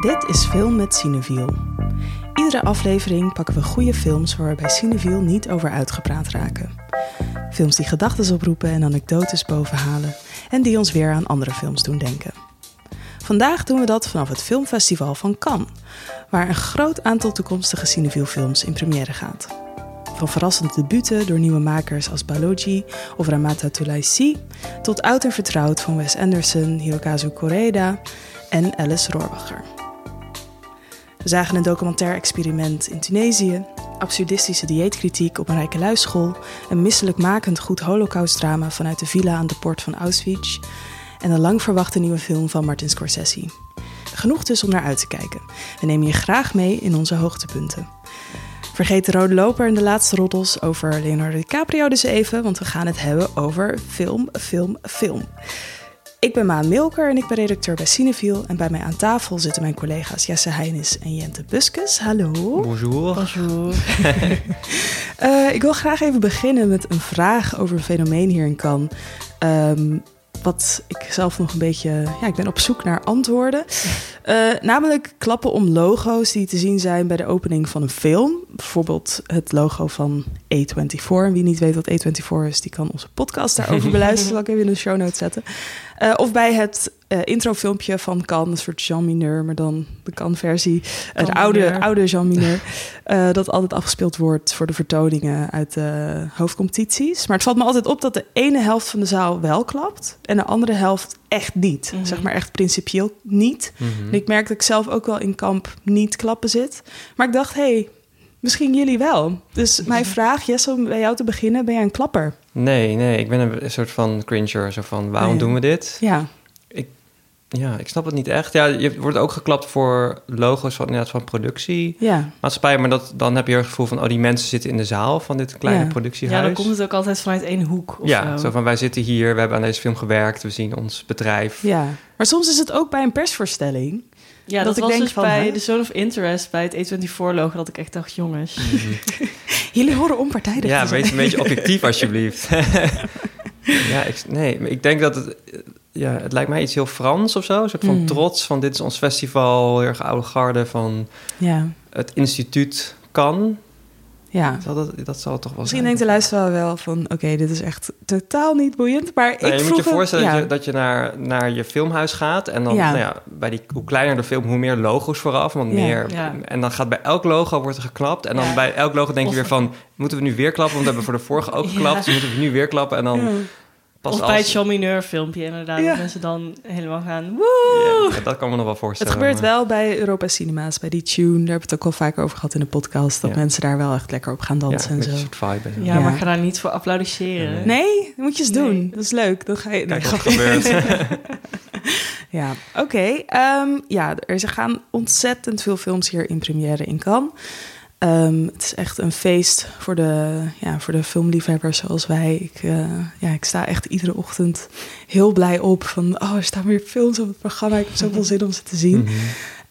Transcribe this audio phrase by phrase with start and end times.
[0.00, 1.54] Dit is Film met Cineviel.
[2.34, 6.70] Iedere aflevering pakken we goede films waar we bij Cineviel niet over uitgepraat raken.
[7.50, 10.14] Films die gedachten oproepen en anekdotes bovenhalen
[10.50, 12.32] en die ons weer aan andere films doen denken.
[13.24, 15.68] Vandaag doen we dat vanaf het filmfestival van Cannes,
[16.30, 19.48] waar een groot aantal toekomstige Cineviel-films in première gaat.
[20.16, 22.84] Van verrassende debuten door nieuwe makers als Balogi
[23.16, 24.36] of Ramata Tulaisi,
[24.82, 28.00] tot oud en vertrouwd van Wes Anderson, Hirokazu Koreeda
[28.50, 29.77] en Alice Rohrwacher.
[31.28, 33.64] We zagen een documentair experiment in Tunesië,
[33.98, 36.36] absurdistische dieetkritiek op een rijke luisschool,
[36.70, 40.58] een misselijkmakend goed holocaustdrama vanuit de villa aan de poort van Auschwitz
[41.18, 43.44] en een lang verwachte nieuwe film van Martin Scorsese.
[44.14, 45.40] Genoeg dus om naar uit te kijken.
[45.80, 47.88] We nemen je graag mee in onze hoogtepunten.
[48.74, 52.64] Vergeet de rode loper en de laatste roddels over Leonardo DiCaprio dus even, want we
[52.64, 55.22] gaan het hebben over film, film, film.
[56.20, 58.44] Ik ben Maan Milker en ik ben redacteur bij Cineviel.
[58.46, 61.98] En bij mij aan tafel zitten mijn collega's Jesse Heinis en Jente Buskus.
[61.98, 62.30] Hallo.
[62.60, 63.14] Bonjour.
[63.14, 63.74] Bonjour.
[65.22, 68.90] uh, ik wil graag even beginnen met een vraag over een fenomeen hier in Cannes.
[69.38, 70.02] Um,
[70.42, 71.90] wat ik zelf nog een beetje.
[72.20, 73.64] Ja, ik ben op zoek naar antwoorden.
[74.28, 78.44] Uh, namelijk klappen om logo's die te zien zijn bij de opening van een film.
[78.48, 81.06] Bijvoorbeeld het logo van A24.
[81.08, 84.32] En wie niet weet wat A24 is, die kan onze podcast daarover beluisteren.
[84.32, 85.42] Zal ik even in de show notes zetten.
[86.02, 90.12] Uh, of bij het uh, introfilmpje van Can, een soort Jean Mineur, maar dan de
[90.12, 90.82] Can-versie.
[91.16, 92.60] Uh, de oude, oude Jean Mineur.
[93.06, 97.26] Uh, dat altijd afgespeeld wordt voor de vertoningen uit de hoofdcompetities.
[97.26, 100.18] Maar het valt me altijd op dat de ene helft van de zaal wel klapt
[100.22, 101.90] en de andere helft echt niet.
[101.92, 102.06] Mm -hmm.
[102.06, 103.72] Zeg maar echt principieel niet.
[103.76, 104.08] Mm -hmm.
[104.08, 106.82] En ik merk dat ik zelf ook wel in kamp niet klappen zit.
[107.16, 107.88] Maar ik dacht, hé, hey,
[108.40, 109.40] misschien jullie wel.
[109.52, 112.34] Dus mijn vraag, Jesse, om bij jou te beginnen, ben jij een klapper?
[112.52, 114.72] Nee, nee, ik ben een soort van cringer.
[114.72, 115.38] Zo van, waarom Nee.
[115.38, 115.96] doen we dit?
[116.00, 116.26] Ja.
[117.48, 118.52] Ja, ik snap het niet echt.
[118.52, 122.72] Ja, je wordt ook geklapt voor logo's van, inderdaad, van productiemaatschappij.
[122.72, 122.78] Ja.
[122.78, 125.20] Maar dat, dan heb je het gevoel van, oh, die mensen zitten in de zaal
[125.20, 125.88] van dit kleine Ja.
[125.88, 126.40] productiehuis.
[126.40, 127.96] Ja, dan komt het ook altijd vanuit één hoek.
[128.00, 128.42] Of ja, zo.
[128.44, 131.62] zo van, wij zitten hier, we hebben aan deze film gewerkt, we zien ons bedrijf.
[131.62, 131.86] ja.
[132.16, 134.02] Maar soms is het ook bij een persvoorstelling.
[134.44, 135.52] Ja, dat dat, ik was denk dus van, bij hè?
[135.52, 138.58] de Zone of Interest, bij het A24-logo, dat ik echt dacht, jongens.
[139.72, 142.48] Jullie horen onpartijdig Ja, wees een beetje objectief alsjeblieft.
[143.92, 145.36] ja, ik, nee, maar ik denk dat het...
[145.98, 147.62] Ja, het lijkt mij iets heel Frans of zo.
[147.62, 148.06] Een soort van Mm.
[148.06, 153.56] trots van dit is ons festival, heel erg oude garde van Ja, het instituut kan.
[154.30, 154.58] ja.
[154.64, 155.96] Zal dat, dat zal het toch wel Misschien zijn.
[155.96, 156.98] denkt de luisteraar wel van...
[157.12, 159.14] oké, dit is echt totaal niet boeiend.
[159.14, 160.32] Maar Nee, ik je vroeg moet je het- voorstellen ja.
[160.32, 162.48] dat je, dat je naar, naar je filmhuis gaat...
[162.48, 162.86] en dan, Ja.
[162.86, 165.52] nou ja, bij die, hoe kleiner de film, hoe meer logo's vooraf.
[165.52, 165.76] Want Ja.
[165.76, 166.34] meer, Ja.
[166.44, 168.26] En dan gaat bij elk logo wordt er geklapt.
[168.26, 168.54] En dan Ja.
[168.54, 169.72] bij elk logo denk je weer van...
[169.94, 170.74] moeten we nu weer klappen?
[170.74, 171.70] Want we hebben voor de vorige ook Ja.
[171.70, 172.04] geklapt.
[172.04, 172.98] Dus moeten we nu weer klappen.
[172.98, 173.30] En dan Ja.
[174.00, 174.28] Pas of als...
[174.30, 175.78] bij het Jean Mineur filmpje, inderdaad.
[175.80, 175.88] Ja.
[175.88, 178.10] Dat mensen dan helemaal gaan, woe!
[178.14, 179.12] Ja, dat kan me nog wel Het voorstellen.
[179.12, 181.26] gebeurt maar- wel bij Europa Cinema's, bij die tune.
[181.28, 183.20] Daar hebben we het ook al vaker over gehad in de podcast.
[183.20, 183.36] Dat Ja.
[183.36, 185.16] mensen daar wel echt lekker op gaan dansen en zo.
[185.16, 185.74] soort vibe.
[185.76, 185.84] en.
[185.84, 186.00] Ja, Ja.
[186.00, 187.52] maar ik ga daar niet voor applaudisseren.
[187.52, 187.64] Nee.
[187.64, 188.72] Nee, dat moet je eens doen.
[188.78, 188.90] Nee.
[188.90, 189.46] Dat is leuk.
[189.46, 189.86] Dan ga je...
[189.86, 190.72] Kijk nee, wat er gebeurt.
[192.30, 193.22] Ja, oké.
[193.26, 197.30] Ehm, ja, er gaan ontzettend veel films hier in première in Cannes.
[197.98, 202.34] Ehm, het is echt een feest voor de, ja, voor de filmliefhebbers zoals wij.
[202.34, 204.68] Ik, eh, ja, ik sta echt iedere ochtend
[205.06, 206.20] heel blij op van...
[206.20, 207.76] oh, er staan weer films op het programma.
[207.76, 209.02] Ik heb zoveel zin om ze te zien.
[209.02, 209.12] Mhm.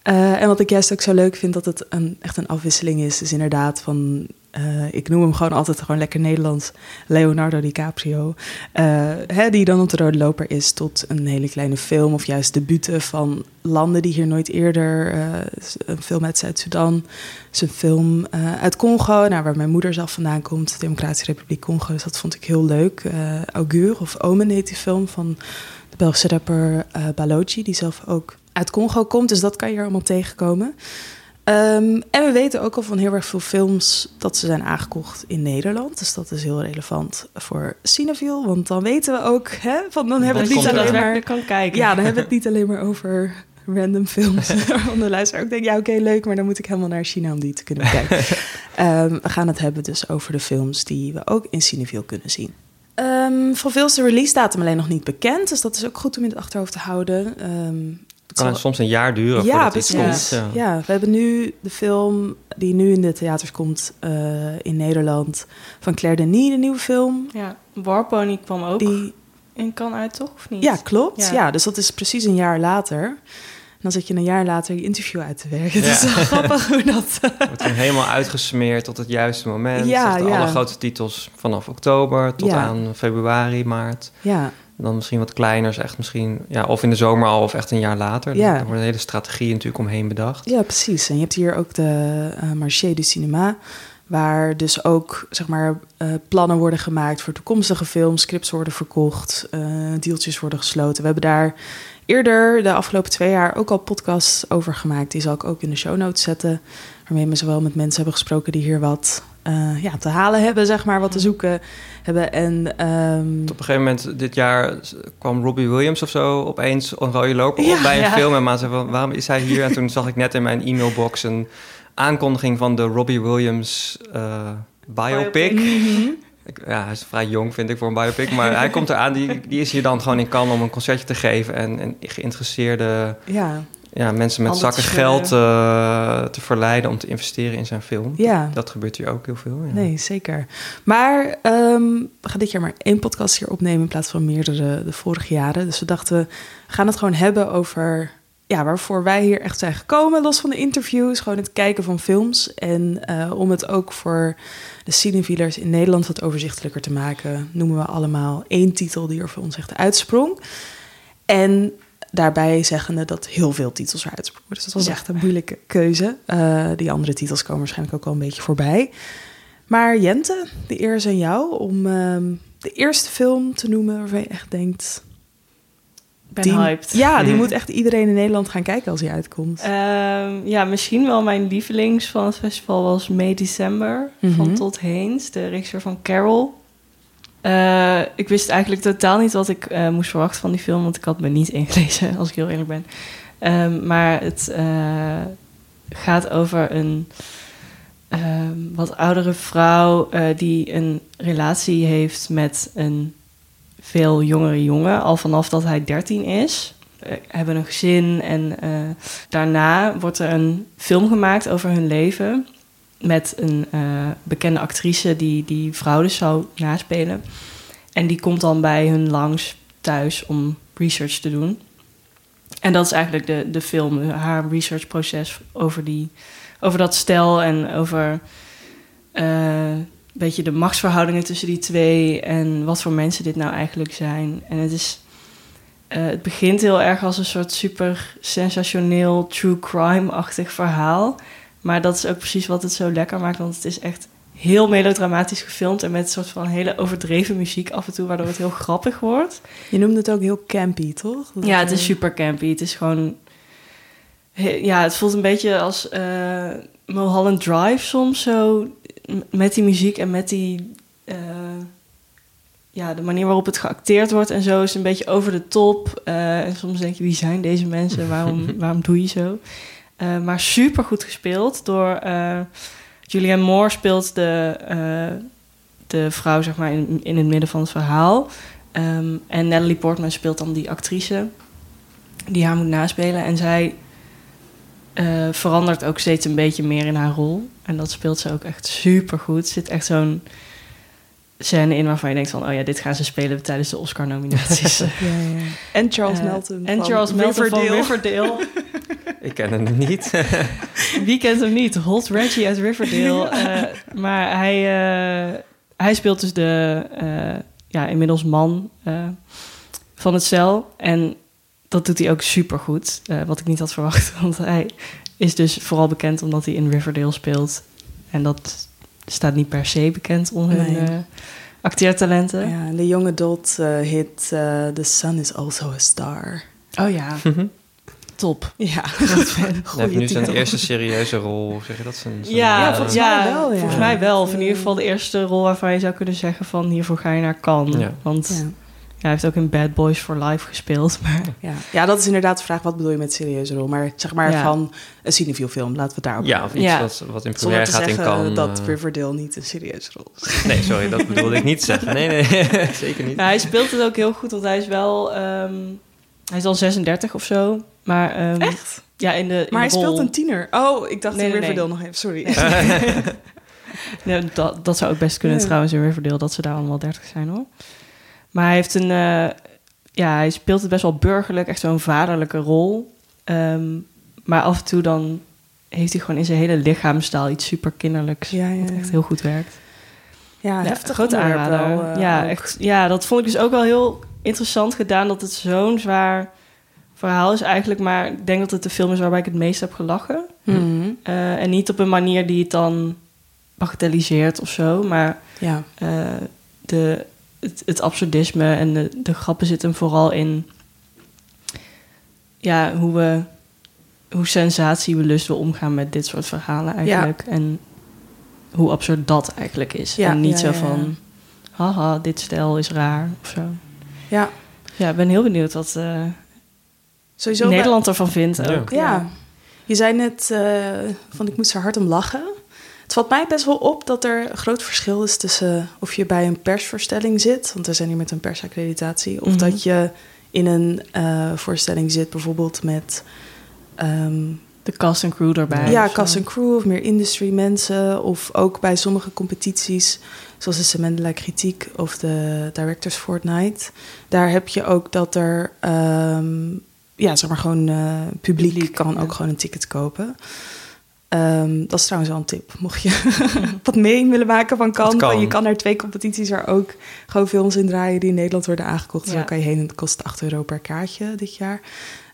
[0.02, 3.02] Eh, en wat ik juist ook zo leuk vind, dat het een, echt een afwisseling
[3.02, 3.22] is.
[3.22, 4.28] is inderdaad van,
[4.58, 6.72] eh, ik noem hem gewoon altijd gewoon lekker Nederlands,
[7.08, 8.34] Leonardo DiCaprio.
[8.72, 8.86] eh,
[9.28, 12.14] hè, die dan op de rode loper is tot een hele kleine film.
[12.14, 15.12] Of juist debuten van landen die hier nooit eerder...
[15.12, 15.30] eh,
[15.86, 17.06] een film uit Zuid-Soedan,
[17.52, 18.28] is een film
[18.62, 19.28] uit Congo...
[19.28, 21.94] Nou, waar mijn moeder zelf vandaan komt, de Democratische Republiek Congo.
[21.94, 23.04] Dus dat vond ik heel leuk.
[23.52, 25.38] Augure of Omen heet die film van
[25.90, 26.86] de Belgische rapper
[27.16, 27.64] Balochi...
[27.64, 29.30] die zelf ook uit Congo komt.
[29.30, 30.76] Dus dat kan je hier allemaal tegenkomen.
[31.48, 35.24] Ehm, en we weten ook al van heel erg veel films dat ze zijn aangekocht
[35.28, 36.00] in Nederland.
[36.00, 38.46] Dus dat is heel relevant voor Cineviel.
[38.46, 41.22] Want dan weten we ook, hè, van dan hebben we het niet alleen maar...
[41.22, 41.78] kan kijken.
[41.78, 44.54] Ja, dan hebben we het niet alleen maar over random films.
[44.68, 47.32] Waarvan de luisteraar ook denkt, ja oké, leuk, maar dan moet ik helemaal naar China
[47.32, 48.18] om die te kunnen kijken.
[48.76, 52.30] Ehm, we gaan het hebben dus over de films die we ook in Cineviel kunnen
[52.30, 52.54] zien.
[52.94, 55.98] Ehm van veel is de release datum alleen nog niet bekend, dus dat is ook
[55.98, 57.36] goed om in het achterhoofd te houden.
[58.38, 60.30] Kan zal- soms een jaar duren ja, voordat iets precies.
[60.40, 60.54] komt.
[60.54, 60.64] Ja.
[60.74, 60.78] Ja.
[60.86, 65.46] we hebben nu de film die nu in de theaters komt eh, in Nederland
[65.80, 67.28] van Claire Denis, de nieuwe film.
[67.34, 69.14] Ja, Warpony kwam ook Die,
[69.54, 70.32] in kan uit, toch?
[70.36, 70.64] Of niet?
[70.64, 71.26] ja, klopt.
[71.28, 71.34] Ja.
[71.34, 71.52] Ja.
[71.52, 73.18] dus dat is precies een jaar later.
[73.78, 75.82] En dan zit je een jaar later je interview uit te werken.
[75.82, 75.88] Ja.
[75.88, 77.20] Het is wel grappig hoe dat...
[77.48, 79.86] Wordt dan helemaal uitgesmeerd tot het juiste moment.
[79.88, 80.38] Ja, Echt ja.
[80.40, 82.58] Alle grote titels vanaf oktober tot Ja.
[82.58, 84.12] aan februari, maart.
[84.22, 85.80] ja, dan misschien wat kleiner.
[85.80, 88.36] echt misschien, ja, of in de zomer al, of echt een jaar later.
[88.36, 88.54] Ja.
[88.54, 90.50] Daar wordt een hele strategie natuurlijk omheen bedacht.
[90.50, 91.10] Ja, precies.
[91.10, 93.58] En je hebt hier ook de eh Marché du Cinéma,
[94.08, 99.48] waar dus ook zeg maar eh, plannen worden gemaakt voor toekomstige films, scripts worden verkocht,
[99.52, 99.62] eh
[100.00, 100.98] deeltjes worden gesloten.
[101.04, 101.56] We hebben daar
[102.06, 105.12] eerder de afgelopen twee jaar ook al podcasts over gemaakt.
[105.12, 106.62] Die zal ik ook in de show notes zetten,
[107.08, 110.66] waarmee we zowel met mensen hebben gesproken die hier wat eh, ja, te halen hebben,
[110.66, 111.62] zeg maar, wat te zoeken
[112.04, 112.32] hebben.
[112.32, 114.74] En ehm, Op een gegeven moment dit jaar
[115.18, 118.12] kwam Robbie Williams of zo opeens een rode loper op bij een ja.
[118.12, 118.36] film.
[118.36, 119.64] En maar zei van, waarom is hij hier?
[119.64, 121.48] En toen zag ik net in mijn e-mailbox een
[121.94, 124.50] aankondiging van de Robbie Williams eh,
[124.88, 125.54] biopic.
[125.54, 126.10] Mhm.
[126.68, 128.32] Ja, hij is vrij jong, vind ik, voor een biopic.
[128.32, 131.06] Maar hij komt eraan, die, die is hier dan gewoon in Cannes om een concertje
[131.06, 131.54] te geven.
[131.54, 133.64] En, en geïnteresseerde ja,
[133.94, 138.14] ja, mensen met zakken geld eh, te verleiden om te investeren in zijn film.
[138.16, 138.50] ja.
[138.54, 139.62] Dat gebeurt hier ook heel veel.
[139.66, 139.74] Ja.
[139.74, 140.46] Nee, zeker.
[140.84, 141.92] Maar ehm,
[142.22, 145.34] we gaan dit jaar maar één podcast hier opnemen in plaats van meerdere de vorige
[145.34, 145.66] jaren.
[145.66, 146.18] Dus we dachten,
[146.68, 148.12] we gaan het gewoon hebben over
[148.48, 152.00] ja, waarvoor wij hier echt zijn gekomen, los van de interviews, gewoon het kijken van
[152.00, 152.54] films.
[152.54, 154.36] En eh, om het ook voor
[154.84, 159.30] de cinefielers in Nederland wat overzichtelijker te maken, noemen we allemaal één titel die er
[159.30, 160.40] voor ons echt uitsprong.
[161.26, 161.74] En
[162.12, 164.54] daarbij zeggende dat heel veel titels eruit sprongen.
[164.54, 164.92] Dus dat was Ja.
[164.92, 166.16] echt een moeilijke keuze.
[166.26, 168.90] Eh, die andere titels komen waarschijnlijk ook al een beetje voorbij.
[169.68, 172.24] Maar Jente, de eer is aan jou om ehm,
[172.60, 175.06] de eerste film te noemen waarvan je echt denkt...
[176.30, 176.92] Ben die, hyped.
[176.94, 177.38] Ja, die Mhm.
[177.42, 179.62] moet echt iedereen in Nederland gaan kijken als hij uitkomt.
[179.62, 184.34] Ehm, ja, misschien wel mijn lievelings van het festival was May December Mhm.
[184.34, 186.54] van Todd Haynes, de regisseur van Carol.
[187.48, 190.98] Eh, ik wist eigenlijk totaal niet wat ik eh, moest verwachten van die film, want
[190.98, 192.86] ik had me niet ingelezen, als ik heel eerlijk ben.
[193.40, 195.22] Ehm, maar het eh,
[195.90, 197.08] gaat over een
[198.08, 203.14] ehm, wat oudere vrouw die een relatie heeft met een
[203.80, 206.74] veel jongere jongen, al vanaf dat hij 13 is.
[207.28, 208.58] Hebben een gezin en
[209.30, 212.48] daarna wordt er een film gemaakt over hun leven
[213.02, 217.24] met een eh, bekende actrice die die vrouw dus zou naspelen.
[217.94, 221.60] En die komt dan bij hun langs thuis om research te doen.
[222.62, 226.10] En dat is eigenlijk de, de film, haar researchproces over, die,
[226.60, 228.20] over dat stel en over
[229.12, 233.94] eh, een beetje de machtsverhoudingen tussen die twee en wat voor mensen dit nou eigenlijk
[233.94, 234.44] zijn.
[234.50, 235.00] En het is.
[235.88, 241.16] eh, het begint heel erg als een soort super sensationeel, true crime-achtig verhaal.
[241.68, 243.38] Maar dat is ook precies wat het zo lekker maakt.
[243.38, 245.84] Want het is echt heel melodramatisch gefilmd.
[245.84, 249.00] En met een soort van hele overdreven muziek af en toe, waardoor het heel grappig
[249.00, 249.42] wordt.
[249.70, 251.32] Je noemde het ook heel campy, toch?
[251.34, 252.50] Dat Ja, het is eh, super campy.
[252.50, 253.16] Het is gewoon...
[254.62, 256.52] Ja, het voelt een beetje als eh
[256.86, 258.68] Mulholland Drive soms zo.
[259.30, 260.72] Met die muziek en met die...
[261.04, 261.16] eh,
[262.72, 266.02] ja, de manier waarop het geacteerd wordt en zo is een beetje over de top.
[266.04, 268.10] En soms denk je, wie zijn deze mensen?
[268.10, 269.38] Waarom, waarom doe je zo?
[269.98, 271.96] Eh, maar super goed gespeeld door...
[271.96, 272.40] eh
[273.10, 275.24] Julianne Moore speelt de, eh,
[275.88, 278.28] de vrouw, zeg maar, in, in het midden van het verhaal.
[278.72, 281.28] Ehm, en Natalie Portman speelt dan die actrice
[282.30, 283.24] die haar moet naspelen.
[283.24, 283.76] En zij
[284.94, 287.50] eh, verandert ook steeds een beetje meer in haar rol.
[287.64, 289.46] En dat speelt ze ook echt super goed.
[289.46, 290.22] Er zit echt zo'n
[291.40, 292.48] scène in waarvan je denkt van...
[292.48, 294.78] oh ja, dit gaan ze spelen tijdens de Oscar-nominaties.
[294.84, 295.44] Ja, ja.
[295.72, 296.66] En Charles Melton.
[296.66, 297.68] En van Charles Melton Riverdale.
[297.68, 298.48] van Riverdale.
[299.28, 300.12] Ik ken hem niet.
[301.06, 301.76] Wie kent hem niet?
[301.76, 303.28] Holt Reggie uit Riverdale.
[303.48, 303.64] Eh,
[303.96, 305.40] maar hij, eh,
[305.78, 309.08] hij speelt dus de eh, ja, inmiddels man eh,
[309.96, 310.74] van het cel.
[310.78, 311.16] En
[311.68, 313.02] dat doet hij ook super goed.
[313.26, 314.14] wat ik niet had verwacht.
[314.22, 314.70] Want hij
[315.18, 317.64] is dus vooral bekend omdat hij in Riverdale speelt.
[318.12, 318.68] En dat
[319.06, 321.02] staat niet per se bekend om hun Nee.
[321.62, 322.50] acteertalenten.
[322.50, 326.44] Ja, en de jonge Dot eh, hit The Sun is also a star.
[326.82, 327.16] Oh ja,
[328.18, 328.52] top.
[328.56, 328.84] Ja,
[329.16, 329.78] Wat.
[329.78, 331.62] Hij nu zijn eerste serieuze rol.
[331.66, 331.96] Zeg je dat?
[331.96, 333.58] Zijn, zijn- Ja, Ja, volgens mij wel, ja.
[333.60, 334.22] Volgens mij wel.
[334.22, 337.12] Of in ieder geval de eerste rol waarvan je zou kunnen zeggen van hiervoor ga
[337.12, 337.76] je naar Cannes.
[337.82, 337.92] Ja.
[338.02, 338.36] Want Ja.
[338.36, 338.44] ja,
[339.02, 341.00] hij heeft ook in Bad Boys for Life gespeeld.
[341.04, 341.54] Maar Ja.
[341.72, 343.68] ja, dat is inderdaad de vraag, wat bedoel je met serieuze rol?
[343.68, 344.44] Maar zeg maar Ja.
[344.44, 346.80] van een cinefiel film, laten we het daarop Ja, of iets Ja.
[346.80, 348.34] wat, wat in Zonder première te gaat in Cannes.
[348.36, 348.66] dat eh.
[348.66, 350.44] Riverdale niet een serieuze rol is.
[350.48, 351.94] Nee, sorry, dat bedoelde ik niet zeggen.
[351.94, 352.24] Nee, nee,
[352.74, 353.18] zeker niet.
[353.18, 355.14] ja, hij speelt het ook heel goed, want hij is wel...
[355.14, 355.54] ehm,
[356.30, 357.62] hij is al 36 of zo.
[357.88, 358.82] Maar, ehm, Echt?
[358.98, 359.80] Ja, in de in Maar hij rol.
[359.82, 360.48] speelt een tiener.
[360.52, 361.78] Oh, ik dacht Nee, in nee, Riverdale nee.
[361.78, 362.24] nog even, sorry.
[364.04, 367.04] Nee, dat, dat zou ook best kunnen trouwens in Riverdale, dat ze daar allemaal 30
[367.14, 367.46] zijn hoor.
[368.32, 368.92] Maar hij heeft een...
[368.92, 369.30] eh,
[369.92, 372.96] ja, hij speelt het best wel burgerlijk, echt zo'n vaderlijke rol.
[373.24, 373.76] Ehm,
[374.24, 375.22] maar af en toe dan
[375.70, 378.30] heeft hij gewoon in zijn hele lichaamstaal iets super kinderlijks.
[378.30, 379.54] Ja, ja, Wat echt heel goed werkt.
[380.40, 381.68] Ja, Ja, heftig grote aanrader.
[381.68, 385.22] wel, eh, ja, echt, ja, dat vond ik dus ook wel heel interessant gedaan dat
[385.22, 386.30] het zo'n zwaar
[386.98, 387.80] verhaal is eigenlijk.
[387.80, 390.26] Maar ik denk dat het de film is waarbij ik het meest heb gelachen.
[390.44, 390.90] Mhm.
[391.04, 392.96] Eh, en niet op een manier die het dan
[393.56, 394.84] bagatelliseert of zo.
[394.84, 395.64] Maar Ja.
[395.76, 396.06] eh,
[396.62, 397.06] de,
[397.40, 400.50] het, het absurdisme en de, de grappen zitten vooral in...
[402.38, 403.22] Ja, hoe we...
[404.12, 407.24] Hoe sensatiebelust we omgaan met dit soort verhalen eigenlijk.
[407.30, 407.60] En
[408.52, 409.96] hoe absurd dat eigenlijk is.
[409.96, 410.96] Ja, en niet ja, zo van...
[411.52, 413.42] Haha, dit stijl is raar of zo.
[414.08, 414.30] ja.
[414.76, 416.02] Ja, ik ben heel benieuwd wat eh,
[417.20, 417.48] Sowieso.
[417.48, 418.56] bij- Nederland ervan vindt Ja.
[418.56, 418.70] ook.
[418.70, 419.08] Ja.
[419.66, 420.66] Je zei net eh,
[421.16, 422.24] van ik moest er hard om lachen.
[422.84, 426.06] Het valt mij best wel op dat er een groot verschil is tussen of je
[426.06, 429.38] bij een persvoorstelling zit, want we zijn hier met een persaccreditatie, of Mhm.
[429.38, 429.90] dat je
[430.32, 433.04] in een eh, voorstelling zit, bijvoorbeeld met
[433.76, 434.24] ehm,
[434.64, 435.72] De cast en crew erbij.
[435.72, 440.00] ja, cast en crew of meer industry mensen, of ook bij sommige competities,
[440.38, 443.70] zoals de Semendela Kritiek of de Directors Fortnite.
[444.08, 446.46] Daar heb je ook dat er, ehm,
[446.98, 449.02] ja, zeg maar gewoon eh, publiek, Publiek, kan ja.
[449.02, 450.16] ook gewoon een ticket kopen.
[451.08, 452.54] Ehm, dat is trouwens wel een tip.
[452.60, 453.02] Mocht je
[453.64, 455.20] wat mee willen maken van kan, kan.
[455.20, 456.74] je kan naar twee competities waar ook
[457.08, 459.06] gewoon films in draaien die in Nederland worden aangekocht.
[459.06, 459.12] Ja.
[459.12, 461.62] Zo kan je heen en het kost 8 euro per kaartje dit jaar.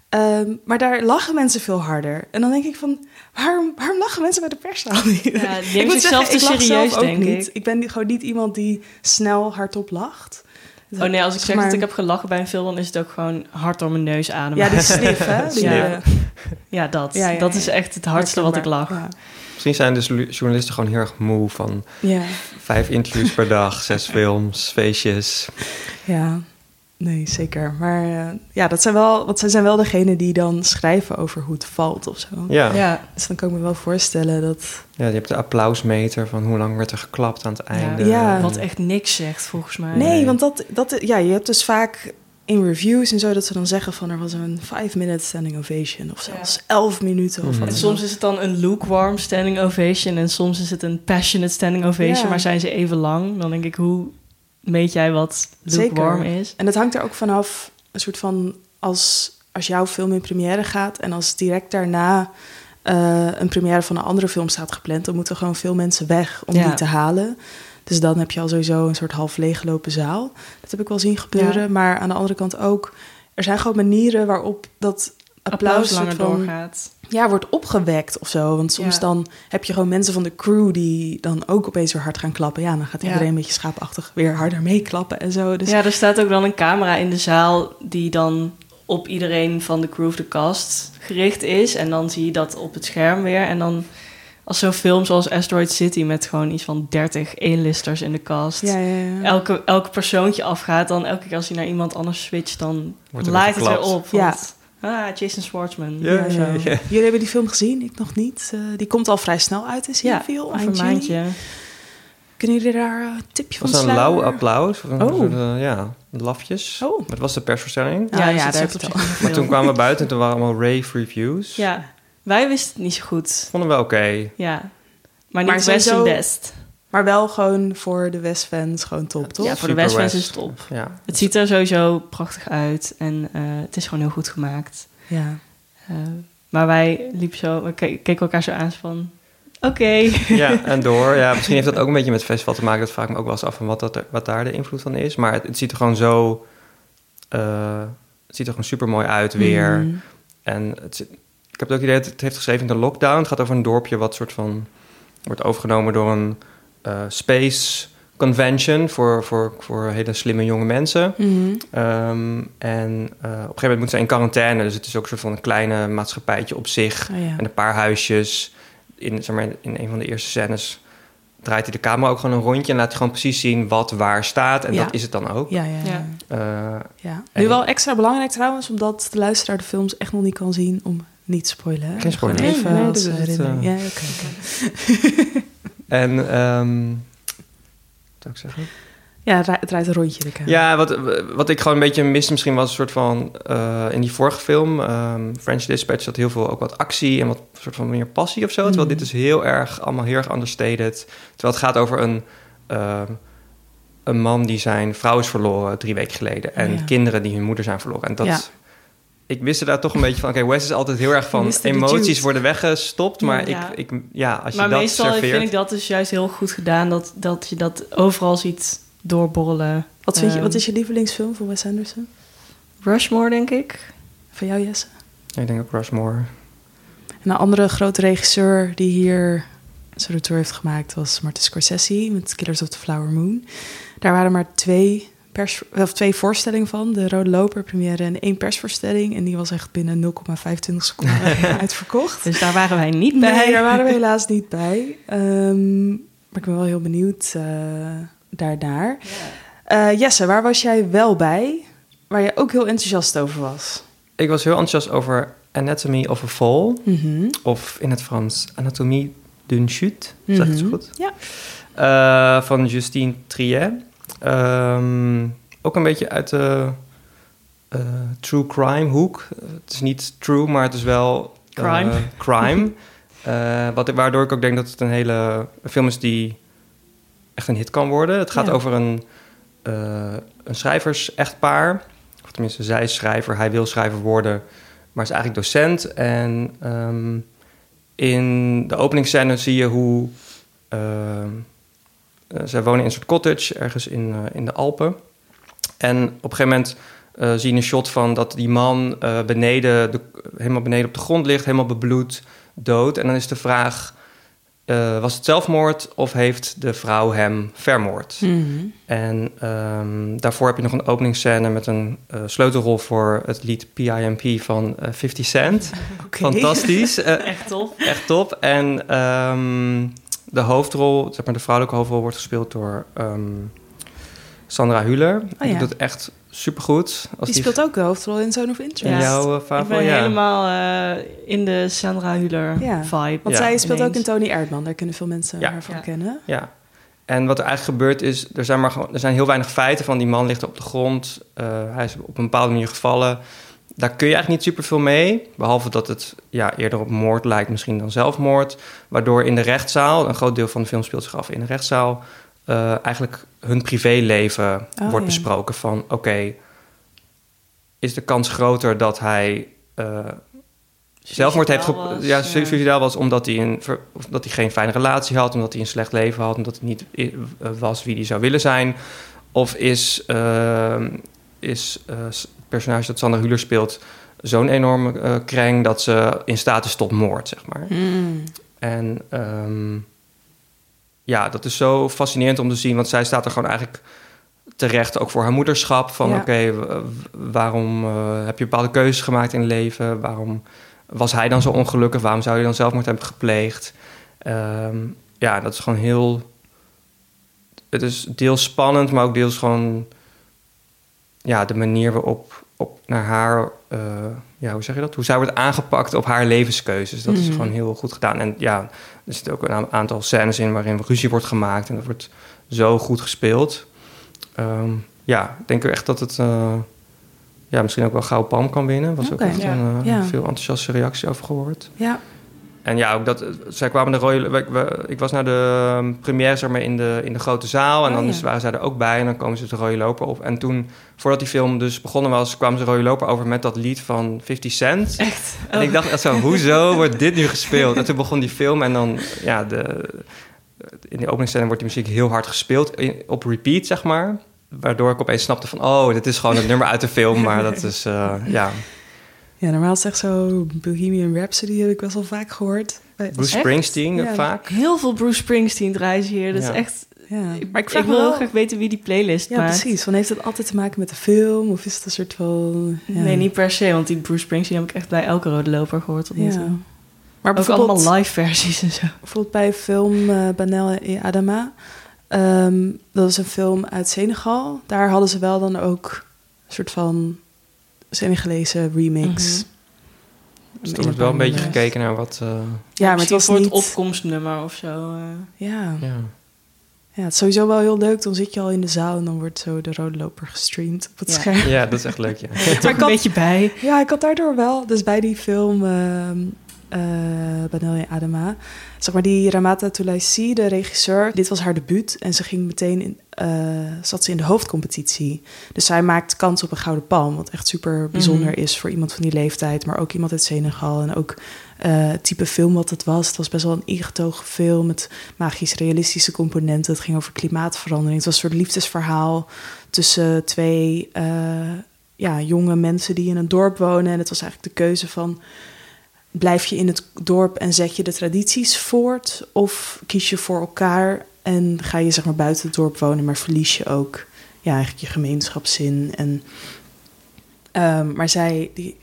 [0.09, 2.27] Ehm, maar daar lachen mensen veel harder.
[2.31, 5.23] En dan denk ik van, waarom, waarom lachen mensen bij de perszaal niet?
[5.23, 7.47] Ja, die Ik moet zichzelf zeggen, te ik lach serieus, zelf ook denk niet.
[7.47, 7.53] ik.
[7.53, 10.43] Ik ben gewoon niet iemand die snel hardop lacht.
[10.99, 12.87] Oh nee, als ik zeg Maar- dat ik heb gelachen bij een film, dan is
[12.87, 14.57] het ook gewoon hard door mijn neus ademen.
[14.65, 15.47] Ja, die sniff, hè?
[15.53, 15.85] Die, Ja.
[15.85, 15.97] eh,
[16.69, 17.13] Ja, dat.
[17.13, 18.89] Ja, ja, dat is echt het hardste wat ik lach.
[18.89, 19.07] Ja.
[19.53, 22.21] Misschien zijn dus lu- journalisten gewoon heel erg moe van Ja.
[22.59, 25.47] vijf interviews per dag, zes films, feestjes.
[26.03, 26.39] Ja,
[26.97, 27.73] nee, zeker.
[27.79, 31.41] Maar eh, ja, dat zijn wel, want zij zijn wel degene die dan schrijven over
[31.41, 32.27] hoe het valt of zo.
[32.49, 32.65] Ja.
[32.67, 32.75] ja.
[32.75, 34.83] Ja, Dus dan kan ik me wel voorstellen dat.
[34.95, 38.05] je hebt de applausmeter van hoe lang werd er geklapt aan het einde.
[38.05, 38.41] Ja.
[38.41, 39.95] wat echt niks zegt volgens mij.
[39.97, 40.25] Nee, Nee.
[40.25, 42.13] want dat, dat, ja, je hebt dus vaak
[42.45, 45.57] in reviews en zo dat ze dan zeggen van er was een 5 minute standing
[45.57, 47.67] ovation of zelfs 11 minuten of wat.
[47.67, 51.53] En soms is het dan een lukewarm standing ovation en soms is het een passionate
[51.53, 52.27] standing ovation, Ja.
[52.29, 53.37] maar zijn ze even lang?
[53.41, 54.07] Dan denk ik, hoe
[54.63, 56.39] meet jij wat lukewarm Zeker.
[56.39, 56.53] is?
[56.57, 60.63] En het hangt er ook vanaf, een soort van als, als jouw film in première
[60.63, 62.31] gaat en als direct daarna
[62.81, 66.43] eh, een première van een andere film staat gepland, dan moeten gewoon veel mensen weg
[66.45, 66.65] om Ja.
[66.65, 67.37] die te halen.
[67.83, 70.31] Dus dan heb je al sowieso een soort half leeggelopen zaal.
[70.61, 71.61] Dat heb ik wel zien gebeuren.
[71.61, 71.67] Ja.
[71.69, 72.93] Maar aan de andere kant ook,
[73.33, 76.91] er zijn gewoon manieren waarop dat applaus, langer soort van- doorgaat.
[77.09, 78.57] ja, wordt opgewekt of zo.
[78.57, 78.99] Want soms Ja.
[79.01, 82.31] dan heb je gewoon mensen van de crew die dan ook opeens weer hard gaan
[82.31, 82.63] klappen.
[82.63, 83.07] Ja, dan gaat Ja.
[83.07, 85.55] iedereen een beetje schaapachtig weer harder meeklappen en zo.
[85.57, 88.51] Dus Ja, er staat ook dan een camera in de zaal die dan
[88.85, 91.75] op iedereen van de crew of de cast gericht is.
[91.75, 93.41] En dan zie je dat op het scherm weer.
[93.41, 93.85] En dan
[94.43, 98.61] als zo'n film zoals Asteroid City met gewoon iets van 30 A-listers in de cast.
[98.61, 99.21] ja, ja, ja.
[99.23, 103.27] Elke, elk persoontje afgaat, dan elke keer als hij naar iemand anders switcht, dan Wordt
[103.27, 104.07] er laait het weer op.
[104.09, 105.99] Want, Ah, Jason Schwartzman.
[105.99, 106.41] Ja, Ja, zo.
[106.41, 106.79] ja, ja.
[106.87, 108.49] Jullie hebben die film gezien, ik nog niet.
[108.53, 110.45] Eh, die komt al vrij snel uit in Ja, Cineville.
[110.45, 111.23] over eind een maandje.
[112.37, 114.15] Kunnen jullie daar eh, een tipje van was een sluiten?
[114.15, 114.83] lauw applaus.
[114.83, 115.15] Of een Oh.
[115.17, 116.79] soort, eh, ja, lafjes.
[116.83, 116.99] Oh.
[116.99, 118.07] Maar het was de persverstelling.
[118.11, 119.01] Ja, ja, dus daar het heb het al.
[119.21, 121.55] Maar toen kwamen we buiten en toen waren allemaal rave reviews.
[121.55, 121.85] Ja,
[122.23, 123.47] wij wisten het niet zo goed.
[123.51, 124.29] Vonden we oké.
[124.35, 124.69] Ja,
[125.31, 126.53] maar niet Maar best en best.
[126.93, 129.45] Maar wel gewoon voor de West-fans gewoon top, toch?
[129.45, 130.15] Ja, voor de Westfans West.
[130.15, 130.59] is het top.
[130.69, 130.87] Ja.
[131.05, 134.87] Het ziet er sowieso prachtig uit en eh, het is gewoon heel goed gemaakt.
[135.07, 135.37] Ja.
[135.87, 135.95] Eh,
[136.49, 139.09] maar wij liepen zo, we ke- keken elkaar zo aan van...
[139.59, 139.85] Oké.
[140.43, 141.15] ja, en door.
[141.15, 142.79] Ja, misschien heeft dat ook een beetje met het festival te maken.
[142.79, 144.51] Dat vraag ik me ook wel eens af van wat, dat er, wat daar de
[144.51, 145.15] invloed van is.
[145.15, 146.45] Maar het, het ziet er gewoon zo...
[147.29, 147.79] eh,
[148.27, 149.77] het ziet er gewoon super mooi uit weer.
[149.79, 149.95] Mhm.
[150.43, 150.99] En het,
[151.51, 153.17] ik heb het ook idee dat het heeft geschreven in de lockdown.
[153.17, 154.65] Het gaat over een dorpje wat soort van
[155.23, 156.37] wordt overgenomen door een
[157.07, 157.85] space
[158.17, 161.13] convention voor, voor, voor hele slimme jonge mensen.
[161.17, 161.29] Mhm.
[161.71, 164.63] Ehm, en eh, op een gegeven moment moeten ze in quarantaine.
[164.63, 167.09] Dus het is ook een soort van een kleine maatschappijtje op zich.
[167.11, 167.35] Oh, ja.
[167.37, 168.53] En een paar huisjes.
[168.95, 170.79] In, zeg maar, in een van de eerste scènes
[171.41, 172.71] draait hij de camera ook gewoon een rondje...
[172.71, 174.65] en laat hij gewoon precies zien wat waar staat.
[174.65, 174.83] En Ja.
[174.83, 175.49] dat is het dan ook.
[175.49, 175.91] Ja, ja, ja.
[175.91, 176.05] Ja.
[176.75, 177.23] Eh, ja.
[177.33, 180.79] Nu wel extra belangrijk trouwens, omdat de luisteraar de films echt nog niet kan zien
[180.83, 182.01] om niet te spoilen.
[182.01, 182.39] Geen spoiler.
[182.39, 183.65] Gewoon even Nee, nee, als dat is het, herinnering.
[183.65, 183.79] eh.
[183.79, 184.01] Ja, oké,
[185.31, 185.41] oké.
[186.01, 186.29] en...
[186.29, 186.87] ehm,
[187.25, 188.63] wat zou ik zeggen?
[189.23, 190.31] Ja, het dra- het draait een rondje.
[190.45, 190.97] Ja, wat,
[191.33, 193.35] wat ik gewoon een beetje miste misschien was een soort van...
[193.45, 196.03] eh, in die vorige film, ehm, French Dispatch...
[196.03, 198.63] zat heel veel ook wat actie en wat soort van meer passie of zo.
[198.63, 198.95] Terwijl Mhm.
[198.97, 201.05] dit is heel erg, allemaal heel erg understated.
[201.35, 202.23] Terwijl het gaat over een...
[202.67, 203.11] ehm,
[204.03, 206.55] een man die zijn vrouw is verloren drie weken geleden.
[206.55, 206.81] En Ja.
[206.85, 208.09] kinderen die hun moeder zijn verloren.
[208.09, 208.25] En dat...
[208.27, 208.39] Ja.
[209.33, 210.29] Ik wist er daar toch een beetje van...
[210.29, 211.53] Oké, Wes is altijd heel erg van...
[211.61, 213.21] Emoties worden weggestopt.
[213.21, 213.71] Maar Ja.
[213.75, 215.31] Ik, ik, ja, als je Maar dat meestal serveert...
[215.31, 216.89] vind ik dat dus juist heel goed gedaan.
[216.89, 219.85] Dat, dat je dat overal ziet doorborrelen.
[220.03, 222.07] Wat, vind je, Ehm, wat is je lievelingsfilm van Wes Anderson?
[222.81, 223.93] Rushmore, denk ik.
[224.31, 224.85] Van jou, Jesse?
[225.35, 226.21] Ik denk ook Rushmore.
[227.07, 229.45] En een andere grote regisseur die hier
[229.95, 233.45] zijn retour heeft gemaakt was Martin Scorsese met Killers of the Flower Moon.
[233.99, 236.93] Daar waren maar twee, pers, of twee voorstellingen van.
[236.93, 239.15] De Rode Loper première en één persvoorstelling.
[239.15, 241.21] En die was echt binnen 0,25 seconden
[241.61, 242.23] uitverkocht.
[242.23, 243.31] Dus daar waren wij niet bij.
[243.35, 244.97] Nee, daar waren we helaas niet bij.
[245.05, 247.43] Ehm, maar ik ben wel heel benieuwd eh
[248.29, 248.97] daarnaar.
[249.63, 251.61] Eh, Jesse, waar was jij wel bij?
[252.07, 253.83] Waar je ook heel enthousiast over was?
[254.15, 256.77] Ik was heel enthousiast over Anatomy of a Fall.
[256.83, 257.29] Mhm.
[257.43, 259.13] Of in het Frans Anatomie
[259.45, 260.07] d'une chute.
[260.27, 260.73] Zeg ik het zo Mhm.
[260.73, 260.89] goed?
[260.97, 261.13] Ja.
[262.37, 263.69] Eh, van Justine Triet.
[264.23, 265.27] Ehm,
[265.61, 266.69] ook een beetje uit de
[267.69, 267.79] eh,
[268.19, 269.27] true crime hoek.
[269.63, 271.33] Het is niet true, maar het is wel...
[271.53, 271.91] eh, Crime.
[272.17, 272.71] crime.
[273.23, 276.37] Eh, wat, waardoor ik ook denk dat het een hele een film is die
[277.33, 278.17] echt een hit kan worden.
[278.19, 278.51] Het gaat Ja.
[278.51, 279.03] over een,
[279.63, 281.83] een schrijvers-echtpaar.
[282.23, 284.41] Of tenminste, zij is schrijver, hij wil schrijver worden,
[284.91, 285.93] maar is eigenlijk docent.
[285.93, 287.17] En ehm,
[287.95, 290.09] in de openingsscène zie je hoe...
[290.67, 291.27] ehm, eh,
[292.43, 294.95] zij wonen in een soort cottage ergens in, eh, in de Alpen.
[295.77, 296.75] En op een gegeven moment
[297.13, 299.99] eh, zie je een shot van dat die man eh, beneden de,
[300.37, 302.23] helemaal beneden op de grond ligt, helemaal bebloed,
[302.53, 302.97] dood.
[302.97, 303.93] En dan is de vraag:
[304.65, 308.17] eh, was het zelfmoord of heeft de vrouw hem vermoord?
[308.21, 308.65] Mhm.
[308.85, 313.67] En ehm, daarvoor heb je nog een openingsscène met een eh, sleutelrol voor het lied
[313.73, 315.71] PIMP van eh 50 Cent.
[316.11, 316.97] Fantastisch.
[317.03, 317.69] Eh, Echt tof.
[317.77, 318.37] Echt top.
[318.39, 319.87] En ehm,
[320.33, 323.21] de hoofdrol, zeg maar de vrouwelijke hoofdrol, wordt gespeeld door ehm,
[324.47, 325.21] Sandra Hüller.
[325.39, 325.59] Die ja.
[325.59, 327.09] doet het echt supergoed.
[327.19, 329.01] Als Die speelt ook de hoofdrol in Zone of in Interest.
[329.03, 329.95] Jouw uh, Ik ben ja.
[329.95, 330.47] helemaal
[330.97, 332.83] eh, in de Sandra Hüller Ja.
[332.83, 333.19] vibe.
[333.23, 333.41] Want Ja.
[333.41, 334.03] zij speelt ook in.
[334.03, 334.63] Tony Erdman.
[334.63, 335.51] Daar kunnen veel mensen Ja.
[335.51, 335.81] haar van Ja.
[335.81, 336.19] kennen.
[336.25, 336.49] Ja.
[337.05, 339.85] En wat er eigenlijk gebeurt is, er zijn, maar, gewoon- er zijn heel weinig feiten
[339.85, 341.19] van die man ligt op de grond.
[341.33, 343.19] eh, hij is op een bepaalde manier gevallen.
[343.75, 345.29] Daar kun je eigenlijk niet superveel mee.
[345.35, 348.57] Behalve dat het ja, eerder op moord lijkt misschien dan zelfmoord.
[348.87, 351.45] Waardoor in de rechtszaal, een groot deel van de film speelt zich af in de
[351.45, 352.03] rechtszaal...
[352.45, 355.11] eh, eigenlijk hun privéleven Oh, wordt ja.
[355.13, 355.85] besproken van...
[355.89, 356.33] oké,
[357.79, 359.99] is de kans groter dat hij eh,
[361.03, 364.71] zelfmoord heeft was, Ja, suicidaal was omdat hij, een, ver- of dat hij geen fijne
[364.71, 368.05] relatie had, omdat hij een slecht leven had, omdat hij niet eh, was wie hij
[368.05, 368.75] zou willen zijn.
[369.31, 370.81] Of is, eh,
[371.39, 371.79] is
[372.57, 373.79] personage dat Sander Huler speelt
[374.21, 377.65] zo'n enorme eh kreng dat ze in staat is tot moord, zeg maar.
[377.69, 378.23] Mm.
[378.59, 379.77] En ehm,
[381.03, 383.81] ja, dat is zo fascinerend om te zien, want zij staat er gewoon eigenlijk
[384.55, 385.89] terecht ook voor haar moederschap.
[385.89, 386.15] Van Ja.
[386.17, 386.53] oké,
[387.11, 389.99] waarom eh, heb je bepaalde keuzes gemaakt in het leven?
[389.99, 390.43] Waarom
[390.85, 392.01] was hij dan zo ongelukkig?
[392.01, 393.73] Waarom zou hij dan zelfmoord hebben gepleegd?
[394.17, 394.77] Ehm,
[395.17, 396.31] ja, dat is gewoon heel...
[397.69, 399.85] Het is deels spannend, maar ook deels gewoon...
[401.21, 403.49] Ja, de manier waarop op naar haar...
[403.67, 403.79] eh,
[404.37, 404.95] ja, hoe zeg je dat?
[404.95, 407.03] Hoe zij wordt aangepakt op haar levenskeuzes.
[407.03, 407.31] Dat is Mhm.
[407.31, 408.19] gewoon heel goed gedaan.
[408.19, 408.59] En ja,
[409.05, 411.69] er zitten ook een aantal scènes in waarin ruzie wordt gemaakt.
[411.69, 412.09] En dat wordt
[412.47, 413.65] zo goed gespeeld.
[414.35, 414.69] Ehm,
[415.03, 416.53] ja, ik denk echt dat het eh,
[417.47, 418.95] ja, misschien ook wel gauw Palm kan winnen.
[418.95, 419.51] Was ook echt ja.
[419.51, 420.03] een eh, Ja.
[420.03, 421.69] veel enthousiaste reactie over gehoord.
[421.75, 421.99] Ja.
[422.63, 423.99] En ja, ook dat, eh, zij kwamen de
[424.29, 427.83] we- ik was naar de ehm, première zeg maar, in, de, in de grote zaal.
[427.85, 428.09] En Oh, dan ja.
[428.11, 428.99] is- waren zij er ook bij.
[428.99, 430.21] En dan komen ze de rode loper op.
[430.21, 432.37] En toen, voordat die film dus begonnen was...
[432.37, 434.95] kwamen ze de rode loper over met dat lied van 50 Cent.
[434.97, 435.35] Echt.
[435.49, 437.75] En ik dacht echt zo, hoezo wordt dit nu gespeeld?
[437.77, 439.89] En toen begon die film en dan, ja, de,
[440.87, 442.73] in de openingsscène wordt die muziek heel hard gespeeld,
[443.07, 444.17] op repeat, zeg maar.
[444.59, 447.43] Waardoor ik opeens snapte van, oh, dit is gewoon het nummer uit de film, maar
[447.43, 448.51] dat is, eh, ja.
[449.45, 452.79] Ja, normaal echt zo Bohemian Rhapsody heb ik best wel vaak gehoord.
[452.95, 453.39] Bij- Bruce Echt?
[453.39, 454.13] Springsteen Ja.
[454.13, 454.47] vaak.
[454.47, 456.33] Heel veel Bruce Springsteen draaien hier.
[456.33, 456.49] Dat Ja.
[456.49, 456.85] is echt...
[457.07, 457.17] Ja.
[457.39, 458.15] Ik, Maar ik ik, vraag me wil heel wel...
[458.17, 459.59] graag weten wie die playlist Ja, maakt.
[459.61, 459.83] precies.
[459.83, 461.49] Van heeft het altijd te maken met de film?
[461.49, 462.79] Of is het een soort van...
[462.85, 463.01] Ja.
[463.01, 463.71] Nee, niet per se.
[463.73, 466.31] Want die Bruce Springsteen heb ik echt bij elke rode loper gehoord tot nu Ja.
[466.31, 466.49] toe.
[467.21, 468.87] Maar Ook allemaal live versies en zo.
[468.99, 471.53] bijvoorbeeld bij film eh Banel e Adama.
[472.07, 474.61] ehm, dat is een film uit Senegal.
[474.65, 476.05] Daar hadden ze wel dan ook
[476.47, 477.17] een soort van
[477.95, 479.37] Senegalese remix.
[479.37, 479.51] Mhm.
[480.61, 481.55] Dus er wordt wel een beetje nummers.
[481.57, 482.27] gekeken naar wat, eh,
[482.73, 483.43] Ja, maar het was voor niet...
[483.45, 484.93] het opkomstnummer of zo.
[484.93, 485.47] eh.
[485.47, 485.75] Ja.
[485.81, 485.95] ja.
[486.93, 488.01] ja, het is sowieso wel heel leuk.
[488.01, 490.89] Dan zit je al in de zaal en dan wordt zo de rode loper gestreamd
[490.91, 491.13] op het Ja.
[491.19, 491.47] scherm.
[491.49, 492.27] ja, dat is echt leuk, ja.
[492.51, 493.51] Ik een had- beetje bij.
[493.61, 494.67] Ja, ik had daardoor wel.
[494.67, 496.17] Dus bij die film ehm,
[496.75, 496.79] uh,
[497.49, 498.35] Banel Adema.
[498.79, 501.95] Zeg maar die Ramata Toulaisi, de regisseur, dit was haar debuut.
[501.99, 505.21] En ze ging meteen in, uh, zat ze in de hoofdcompetitie.
[505.53, 507.15] Dus zij maakt kans op een gouden palm.
[507.15, 508.39] Wat echt super bijzonder mhm.
[508.39, 509.65] is voor iemand van die leeftijd.
[509.65, 510.81] Maar ook iemand uit Senegal.
[510.81, 513.07] En ook uh, het type film wat het was.
[513.07, 516.73] Het was best wel een ingetogen film met magisch realistische componenten.
[516.73, 517.95] Het ging over klimaatverandering.
[517.95, 519.27] Het was een soort liefdesverhaal
[519.69, 520.89] tussen twee
[521.95, 523.91] ja, jonge mensen die in een dorp wonen.
[523.91, 525.21] En het was eigenlijk de keuze van
[526.19, 529.27] blijf je in het dorp en zet je de tradities voort?
[529.31, 533.17] Of kies je voor elkaar en ga je zeg maar buiten het dorp wonen, maar
[533.17, 534.05] verlies je ook
[534.41, 535.93] ja, eigenlijk je gemeenschapszin?
[535.95, 536.23] En,
[537.51, 538.77] um, maar zij, die,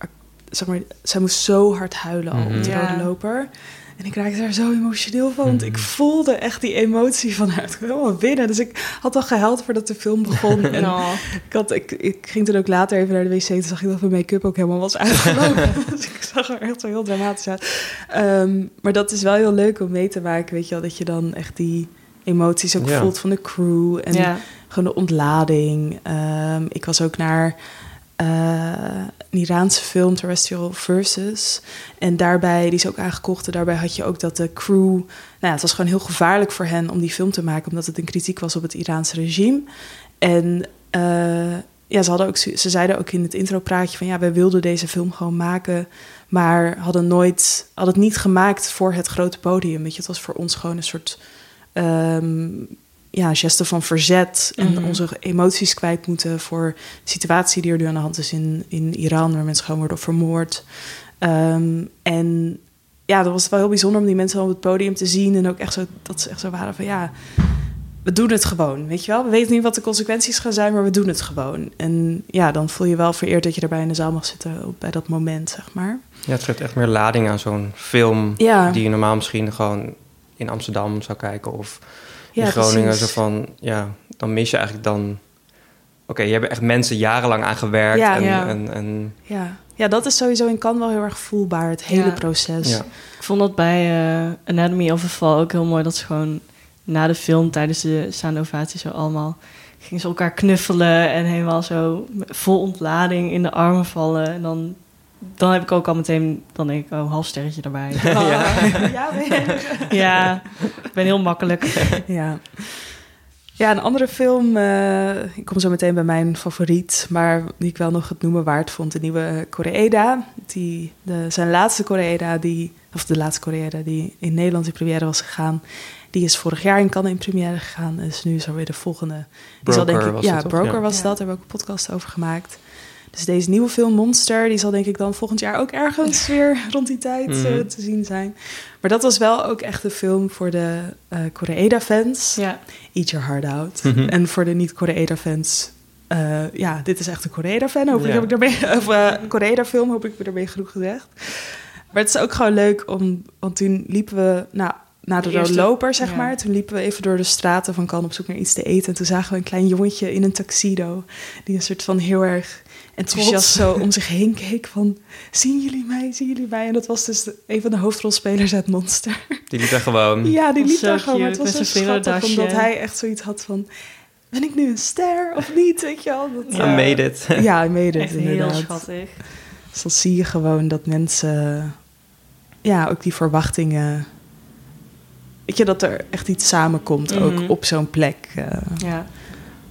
[0.51, 2.57] zeg maar, zij moest zo hard huilen al mm -hmm.
[2.57, 3.49] op de rode loper.
[4.01, 5.81] En ik raakte daar zo emotioneel van, want ik mhm.
[5.81, 8.47] voelde echt die emotie van haar helemaal binnen.
[8.47, 10.65] Dus ik had al gehuild voordat de film begon.
[10.81, 10.85] En
[11.47, 13.89] ik, had, ik, ik ging toen ook later even naar de wc, toen zag ik
[13.89, 15.73] dat mijn make-up ook helemaal was uitgelopen.
[15.91, 17.89] dus ik zag er echt zo heel dramatisch uit.
[18.17, 20.97] Um, maar dat is wel heel leuk om mee te maken, weet je wel, dat
[20.97, 21.89] je dan echt die
[22.25, 24.37] emoties ook voelt van de crew en ja.
[24.69, 26.01] gewoon de ontlading.
[26.57, 27.57] Um, ik was ook naar
[28.27, 31.61] een Iraanse film, Terrestrial Versus.
[31.99, 33.47] En daarbij, die is ook aangekocht.
[33.47, 34.93] En daarbij had je ook dat de crew.
[34.95, 35.07] Nou
[35.41, 37.99] ja, het was gewoon heel gevaarlijk voor hen om die film te maken, omdat het
[37.99, 39.63] een kritiek was op het Iraanse regime.
[40.19, 41.57] En uh,
[41.87, 44.89] ja, ze, hadden ook, ze zeiden ook in het intropraatje van ja, wij wilden deze
[44.89, 45.89] film gewoon maken,
[46.29, 49.83] maar hadden nooit, hadden het niet gemaakt voor het grote podium.
[49.83, 51.19] Weet je, het was voor ons gewoon een soort
[51.73, 52.69] um,
[53.11, 54.85] ja, gesten van verzet en mhm.
[54.85, 58.65] onze emoties kwijt moeten voor de situatie die er nu aan de hand is in,
[58.69, 60.65] in Iran, waar mensen gewoon worden vermoord.
[61.19, 62.59] Um, en
[63.05, 65.49] ja, dat was wel heel bijzonder om die mensen op het podium te zien en
[65.49, 67.13] ook echt zo dat ze echt zo waren van ja,
[68.03, 69.25] we doen het gewoon, weet je wel.
[69.25, 71.73] We weten niet wat de consequenties gaan zijn, maar we doen het gewoon.
[71.77, 74.77] En ja, dan voel je wel vereerd dat je erbij in de zaal mag zitten
[74.79, 75.99] bij dat moment, zeg maar.
[76.27, 78.71] Ja, het geeft echt meer lading aan zo'n film ja.
[78.71, 79.95] die je normaal misschien gewoon
[80.37, 81.79] in Amsterdam zou kijken of
[82.41, 82.95] in Groningen.
[82.95, 85.19] Zo van, ja, dan mis je eigenlijk dan...
[86.07, 87.99] Oké, je hebt echt mensen jarenlang aan gewerkt.
[87.99, 88.49] Ja, en, ja.
[88.49, 89.57] En, en, ja.
[89.75, 92.77] ja, dat is sowieso in kan wel heel erg voelbaar, het hele proces.
[92.79, 93.91] Ik vond dat bij
[94.27, 95.83] uh, Anatomy of a Fall ook heel mooi...
[95.83, 96.41] dat ze gewoon
[96.85, 98.81] na de film, tijdens de staande ovatie...
[98.81, 99.37] zo allemaal
[99.79, 101.11] gingen ze elkaar knuffelen...
[101.11, 104.27] en helemaal zo vol ontlading in de armen vallen.
[104.27, 104.75] En dan
[105.21, 107.93] dan heb ik ook al meteen, dan denk ik, oh, halfsterretje erbij.
[108.05, 108.45] Oh, ja.
[108.99, 109.11] Ja,
[110.03, 110.43] ja,
[110.83, 111.65] ik ben heel makkelijk.
[112.07, 112.39] Ja.
[113.53, 117.77] Ja, een andere film, uh, ik kom zo meteen bij mijn favoriet, maar die ik
[117.77, 120.27] wel nog het noemen waard vond, de nieuwe Koreeda.
[120.47, 125.05] Die, de, zijn laatste Koreeda, die, of de laatste Koreeda die in Nederland in première
[125.05, 125.63] was gegaan,
[126.11, 127.97] die is vorig jaar in Cannes in première gegaan.
[127.97, 129.25] Dus nu is er weer de volgende.
[129.63, 130.81] Die zal denk ik, ja, Broker ja.
[130.81, 132.59] was dat, daar hebben we ook een podcast over gemaakt.
[133.11, 136.59] Dus deze nieuwe film Monster, die zal denk ik dan volgend jaar ook ergens weer
[136.73, 137.47] rond die tijd mm.
[137.47, 138.37] uh, te zien zijn.
[138.81, 140.79] Maar dat was wel ook echt een film voor de
[141.13, 142.35] uh, Koreeda-fans.
[142.35, 142.61] Ja.
[142.93, 143.83] Eat your heart out.
[143.85, 144.09] Mm -hmm.
[144.09, 145.71] En voor de niet-Koreeda-fans...
[146.13, 147.89] Uh, ja, dit is echt een Koreeda-fan.
[147.89, 148.21] Hopelijk ja.
[148.21, 148.77] heb ik daarmee...
[148.79, 151.09] Of uh, Koreeda-film, hoop ik me daarmee genoeg gezegd.
[151.93, 153.23] Maar het is ook gewoon leuk om...
[153.39, 154.47] Want toen liepen we...
[154.51, 156.17] Nou, na de, de loper, zeg ja.
[156.17, 156.37] maar.
[156.37, 158.89] Toen liepen we even door de straten van Kan op zoek naar iets te eten.
[158.89, 161.05] En toen zagen we een klein jongetje in een tuxedo.
[161.45, 162.63] Die een soort van heel erg
[163.01, 164.99] enthousiast zo om zich heen keek van...
[165.31, 166.67] zien jullie mij, zien jullie mij?
[166.67, 169.21] En dat was dus de, een van de hoofdrolspelers uit Monster.
[169.49, 170.31] Die liep daar gewoon.
[170.31, 171.21] Ja, die liep daar gewoon.
[171.21, 173.69] Maar het was zo schattig, omdat hij echt zoiets had van...
[174.29, 175.81] ben ik nu een ster of niet?
[175.81, 176.29] Weet je wel?
[176.35, 177.27] Dat, ja, uh, made it.
[177.43, 178.53] Ja, I made it, echt inderdaad.
[178.53, 179.11] heel schattig.
[179.73, 181.75] Dus dan zie je gewoon dat mensen...
[182.61, 184.07] ja, ook die verwachtingen...
[185.45, 187.43] Weet je, dat er echt iets samenkomt, mm -hmm.
[187.43, 188.29] ook op zo'n plek.
[188.39, 189.07] Uh, ja.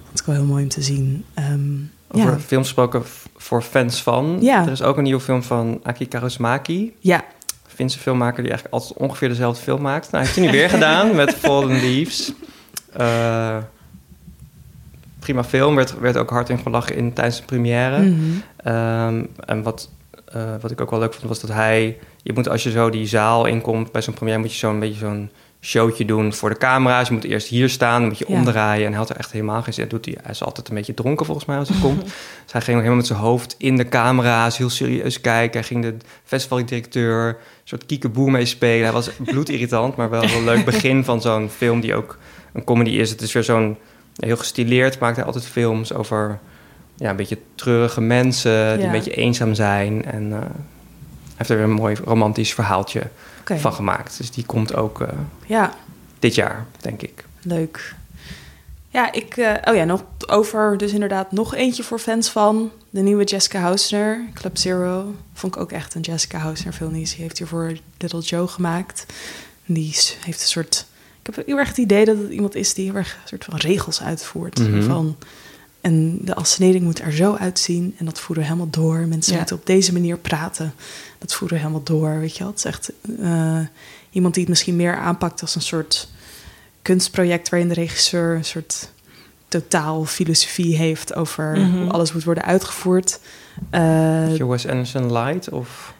[0.09, 1.25] Dat is wel heel mooi om te zien.
[1.51, 2.39] Um, over ja.
[2.39, 3.03] films gesproken
[3.37, 4.37] voor fans van.
[4.41, 4.65] Ja.
[4.65, 6.95] Er is ook een nieuwe film van Aki Kaurismäki.
[6.99, 7.23] Ja.
[7.67, 10.11] Finse filmmaker die eigenlijk altijd ongeveer dezelfde film maakt.
[10.11, 12.33] Nou, heeft hij nu weer gedaan met Fallen Leaves.
[12.99, 13.57] Uh,
[15.19, 17.99] prima film, werd, werd ook hard in gelachen in, tijdens de première.
[17.99, 18.73] Mm -hmm.
[18.73, 19.89] um, en wat,
[20.35, 21.97] uh, wat ik ook wel leuk vond, was dat hij...
[22.21, 24.39] Je moet als je zo die zaal inkomt bij zo'n première...
[24.39, 25.29] moet je zo'n beetje zo'n
[25.61, 27.07] showtje doen voor de camera's.
[27.07, 28.35] Je moet eerst hier staan, moet je ja.
[28.35, 28.85] omdraaien.
[28.85, 29.89] En hij had er echt helemaal geen zin in.
[29.89, 32.01] Doet hij, hij is altijd een beetje dronken volgens mij als hij komt.
[32.43, 35.59] dus hij ging helemaal met zijn hoofd in de camera's, heel serieus kijken.
[35.59, 38.83] Hij ging de festivaldirecteur een soort kiekeboe mee spelen.
[38.83, 42.17] Hij was bloedirritant, maar wel een leuk begin van zo'n film die ook
[42.53, 43.09] een comedy is.
[43.09, 43.77] Het is weer zo'n
[44.15, 46.39] heel gestileerd, maakt hij altijd films over
[46.95, 48.85] ja, een beetje treurige mensen die ja.
[48.85, 50.05] een beetje eenzaam zijn.
[50.05, 50.47] En uh, hij
[51.35, 53.01] heeft er weer een mooi romantisch verhaaltje
[53.49, 53.61] okay.
[53.61, 54.17] van gemaakt.
[54.17, 55.07] Dus die komt ook uh,
[55.45, 55.73] ja.
[56.19, 57.25] dit jaar, denk ik.
[57.41, 57.95] Leuk.
[58.89, 59.37] Ja, ik...
[59.37, 62.71] eh, oh ja, nog over dus inderdaad nog eentje voor fans van.
[62.89, 65.15] De nieuwe Jessica Hausner, Club Zero.
[65.33, 66.93] Vond ik ook echt een Jessica Hausner film.
[66.93, 69.05] Die heeft hiervoor Little Joe gemaakt.
[69.65, 70.85] Die heeft een soort...
[71.21, 73.45] Ik heb heel erg het idee dat het iemand is die heel erg een soort
[73.45, 74.59] van regels uitvoert.
[74.59, 74.83] Mhm.
[74.83, 75.17] Van,
[75.81, 77.95] en de afsneding moet er zo uitzien.
[77.97, 78.97] En dat voeren we helemaal door.
[79.07, 79.37] Mensen Ja.
[79.37, 80.73] moeten op deze manier praten.
[81.17, 82.47] Dat voeren we helemaal door, weet je wel.
[82.47, 83.59] Het is echt eh,
[84.09, 86.09] iemand die het misschien meer aanpakt als een soort
[86.81, 87.49] kunstproject...
[87.49, 88.91] waarin de regisseur een soort
[89.47, 91.15] totaal filosofie heeft...
[91.15, 91.77] over Mhm.
[91.81, 93.19] hoe alles moet worden uitgevoerd.
[93.69, 95.93] Eh, Is je Wes Anderson Light of...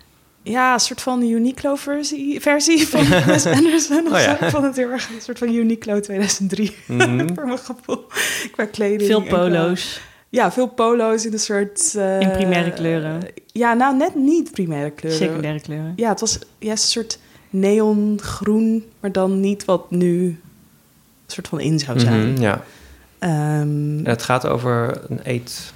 [0.49, 4.07] ja, een soort van Uniqlo-versie versie van Wes Anderson.
[4.07, 4.38] of Oh ja.
[4.38, 4.45] zo.
[4.45, 7.27] Ik vond het heel erg een soort van Uniqlo 2003 Mhm.
[7.33, 8.05] voor mijn gevoel.
[8.51, 9.09] Qua kleding.
[9.09, 10.01] Veel polo's.
[10.29, 11.95] Ja, veel polo's in een soort...
[11.95, 13.21] eh, In primaire kleuren.
[13.45, 15.21] Ja, nou net niet primaire kleuren.
[15.21, 15.93] Secundaire kleuren.
[15.95, 20.39] Ja, het was ja, een soort neongroen, maar dan niet wat nu een
[21.27, 22.31] soort van in zou zijn.
[22.33, 22.63] Mhm, ja.
[23.19, 25.73] Ehm, En het gaat over een eet...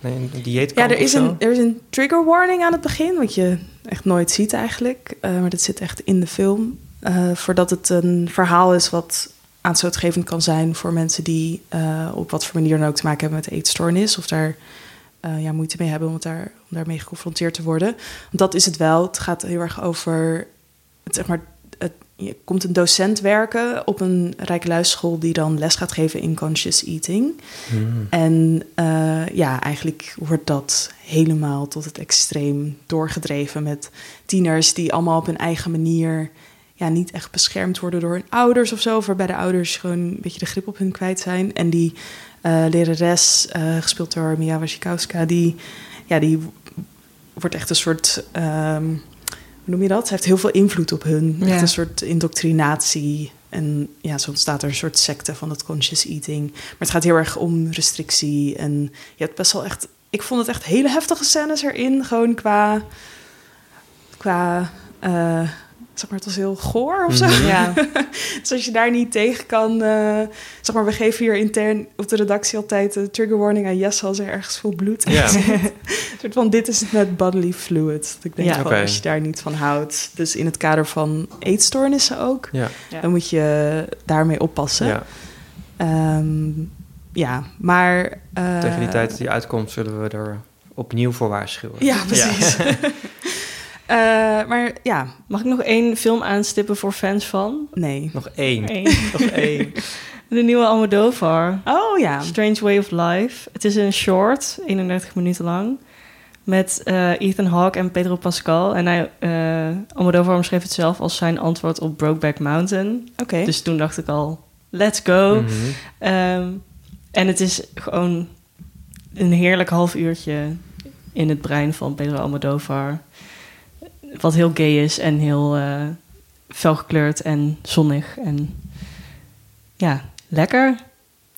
[0.00, 3.14] Nee, een dieetkamp ja, er is, een, er is een trigger warning aan het begin,
[3.16, 5.16] wat je echt nooit ziet eigenlijk.
[5.20, 6.78] Eh, maar dat zit echt in de film.
[6.98, 12.30] Eh, voordat het een verhaal is wat aanstootgevend kan zijn voor mensen die eh, op
[12.30, 14.18] wat voor manier dan ook te maken hebben met eetstoornis.
[14.18, 14.56] Of daar
[15.38, 17.96] ja, moeite mee hebben om, daar, om daarmee geconfronteerd te worden.
[18.30, 19.02] Dat is het wel.
[19.02, 20.46] Het gaat heel erg over,
[21.04, 21.40] het, zeg maar,
[21.78, 26.34] het, je komt een docent werken op een rijkeluisschool die dan les gaat geven in
[26.34, 27.40] conscious eating.
[27.70, 28.04] Mhm.
[28.10, 33.90] En eh, ja, eigenlijk wordt dat helemaal tot het extreem doorgedreven met
[34.26, 36.30] tieners die allemaal op hun eigen manier
[36.74, 39.00] ja, niet echt beschermd worden door hun ouders of zo.
[39.00, 41.54] Waarbij de ouders gewoon een beetje de grip op hun kwijt zijn.
[41.54, 41.92] En die
[42.40, 45.54] eh lerares, eh, gespeeld door Mia Wasikowska, die,
[46.04, 46.38] ja, die
[47.32, 48.24] wordt echt een soort...
[48.32, 48.84] ehm,
[49.66, 50.08] hoe noem je dat?
[50.08, 51.36] Heeft heel veel invloed op hun.
[51.40, 51.46] Ja.
[51.46, 53.32] Echt een soort indoctrinatie.
[53.48, 56.50] En ja, zo ontstaat er een soort secte van het conscious eating.
[56.52, 58.56] Maar het gaat heel erg om restrictie.
[58.56, 58.80] En
[59.16, 59.88] je hebt best wel echt...
[60.10, 62.04] Ik vond het echt hele heftige scènes erin.
[62.04, 62.84] Gewoon qua...
[64.16, 64.70] Qua...
[64.98, 65.50] eh,
[66.00, 67.24] zeg maar, het was heel goor of zo.
[67.26, 67.46] Mhm.
[67.46, 67.72] Ja.
[68.40, 69.82] Dus als je daar niet tegen kan...
[69.82, 70.20] eh,
[70.60, 74.06] zeg maar, we geven hier intern op de redactie altijd de trigger warning aan Jesse
[74.06, 75.28] als er ergens veel bloed in Ja.
[75.28, 75.44] zit.
[75.62, 75.70] Een
[76.20, 78.14] soort van, dit is net bodily fluid.
[78.16, 78.54] Dat ik denk Ja.
[78.54, 78.80] van, Oké.
[78.80, 80.10] als je daar niet van houdt...
[80.14, 82.48] Dus in het kader van eetstoornissen ook...
[82.52, 83.00] Ja, Ja.
[83.00, 84.86] dan moet je daarmee oppassen.
[84.86, 85.02] ja.
[85.76, 86.48] Ehm,
[87.12, 88.18] ja, maar...
[88.32, 90.40] eh, Tegen die tijd dat die uitkomt zullen we er
[90.74, 91.76] opnieuw voor waarschuwen.
[91.84, 92.56] Ja, precies.
[93.86, 93.96] Eh,
[94.48, 97.68] maar ja, Mag ik nog één film aanstippen voor fans van?
[97.74, 98.10] nee.
[98.12, 98.76] Nog één.
[98.76, 98.82] Eén.
[99.12, 99.72] Nog één.
[100.28, 101.58] De nieuwe Almodovar.
[101.64, 102.20] Oh ja.
[102.20, 103.48] Strange Way of Life.
[103.52, 105.78] Het is een short, 31 minuten lang.
[106.44, 108.76] Met eh, Ethan Hawke en Pedro Pascal.
[108.76, 113.08] En hij, eh Almodovar omschreef het zelf als zijn antwoord op Brokeback Mountain.
[113.16, 113.44] Oké.
[113.44, 115.40] Dus toen dacht ik al, let's go.
[115.42, 115.52] Mhm.
[115.98, 116.48] Ehm,
[117.10, 118.28] en het is gewoon
[119.14, 120.38] een heerlijk half uurtje
[121.12, 123.00] in het brein van Pedro Almodovar.
[124.20, 125.82] Wat heel gay is en heel eh
[126.48, 128.18] felgekleurd en zonnig.
[128.18, 128.60] En
[129.76, 130.76] ja, lekker.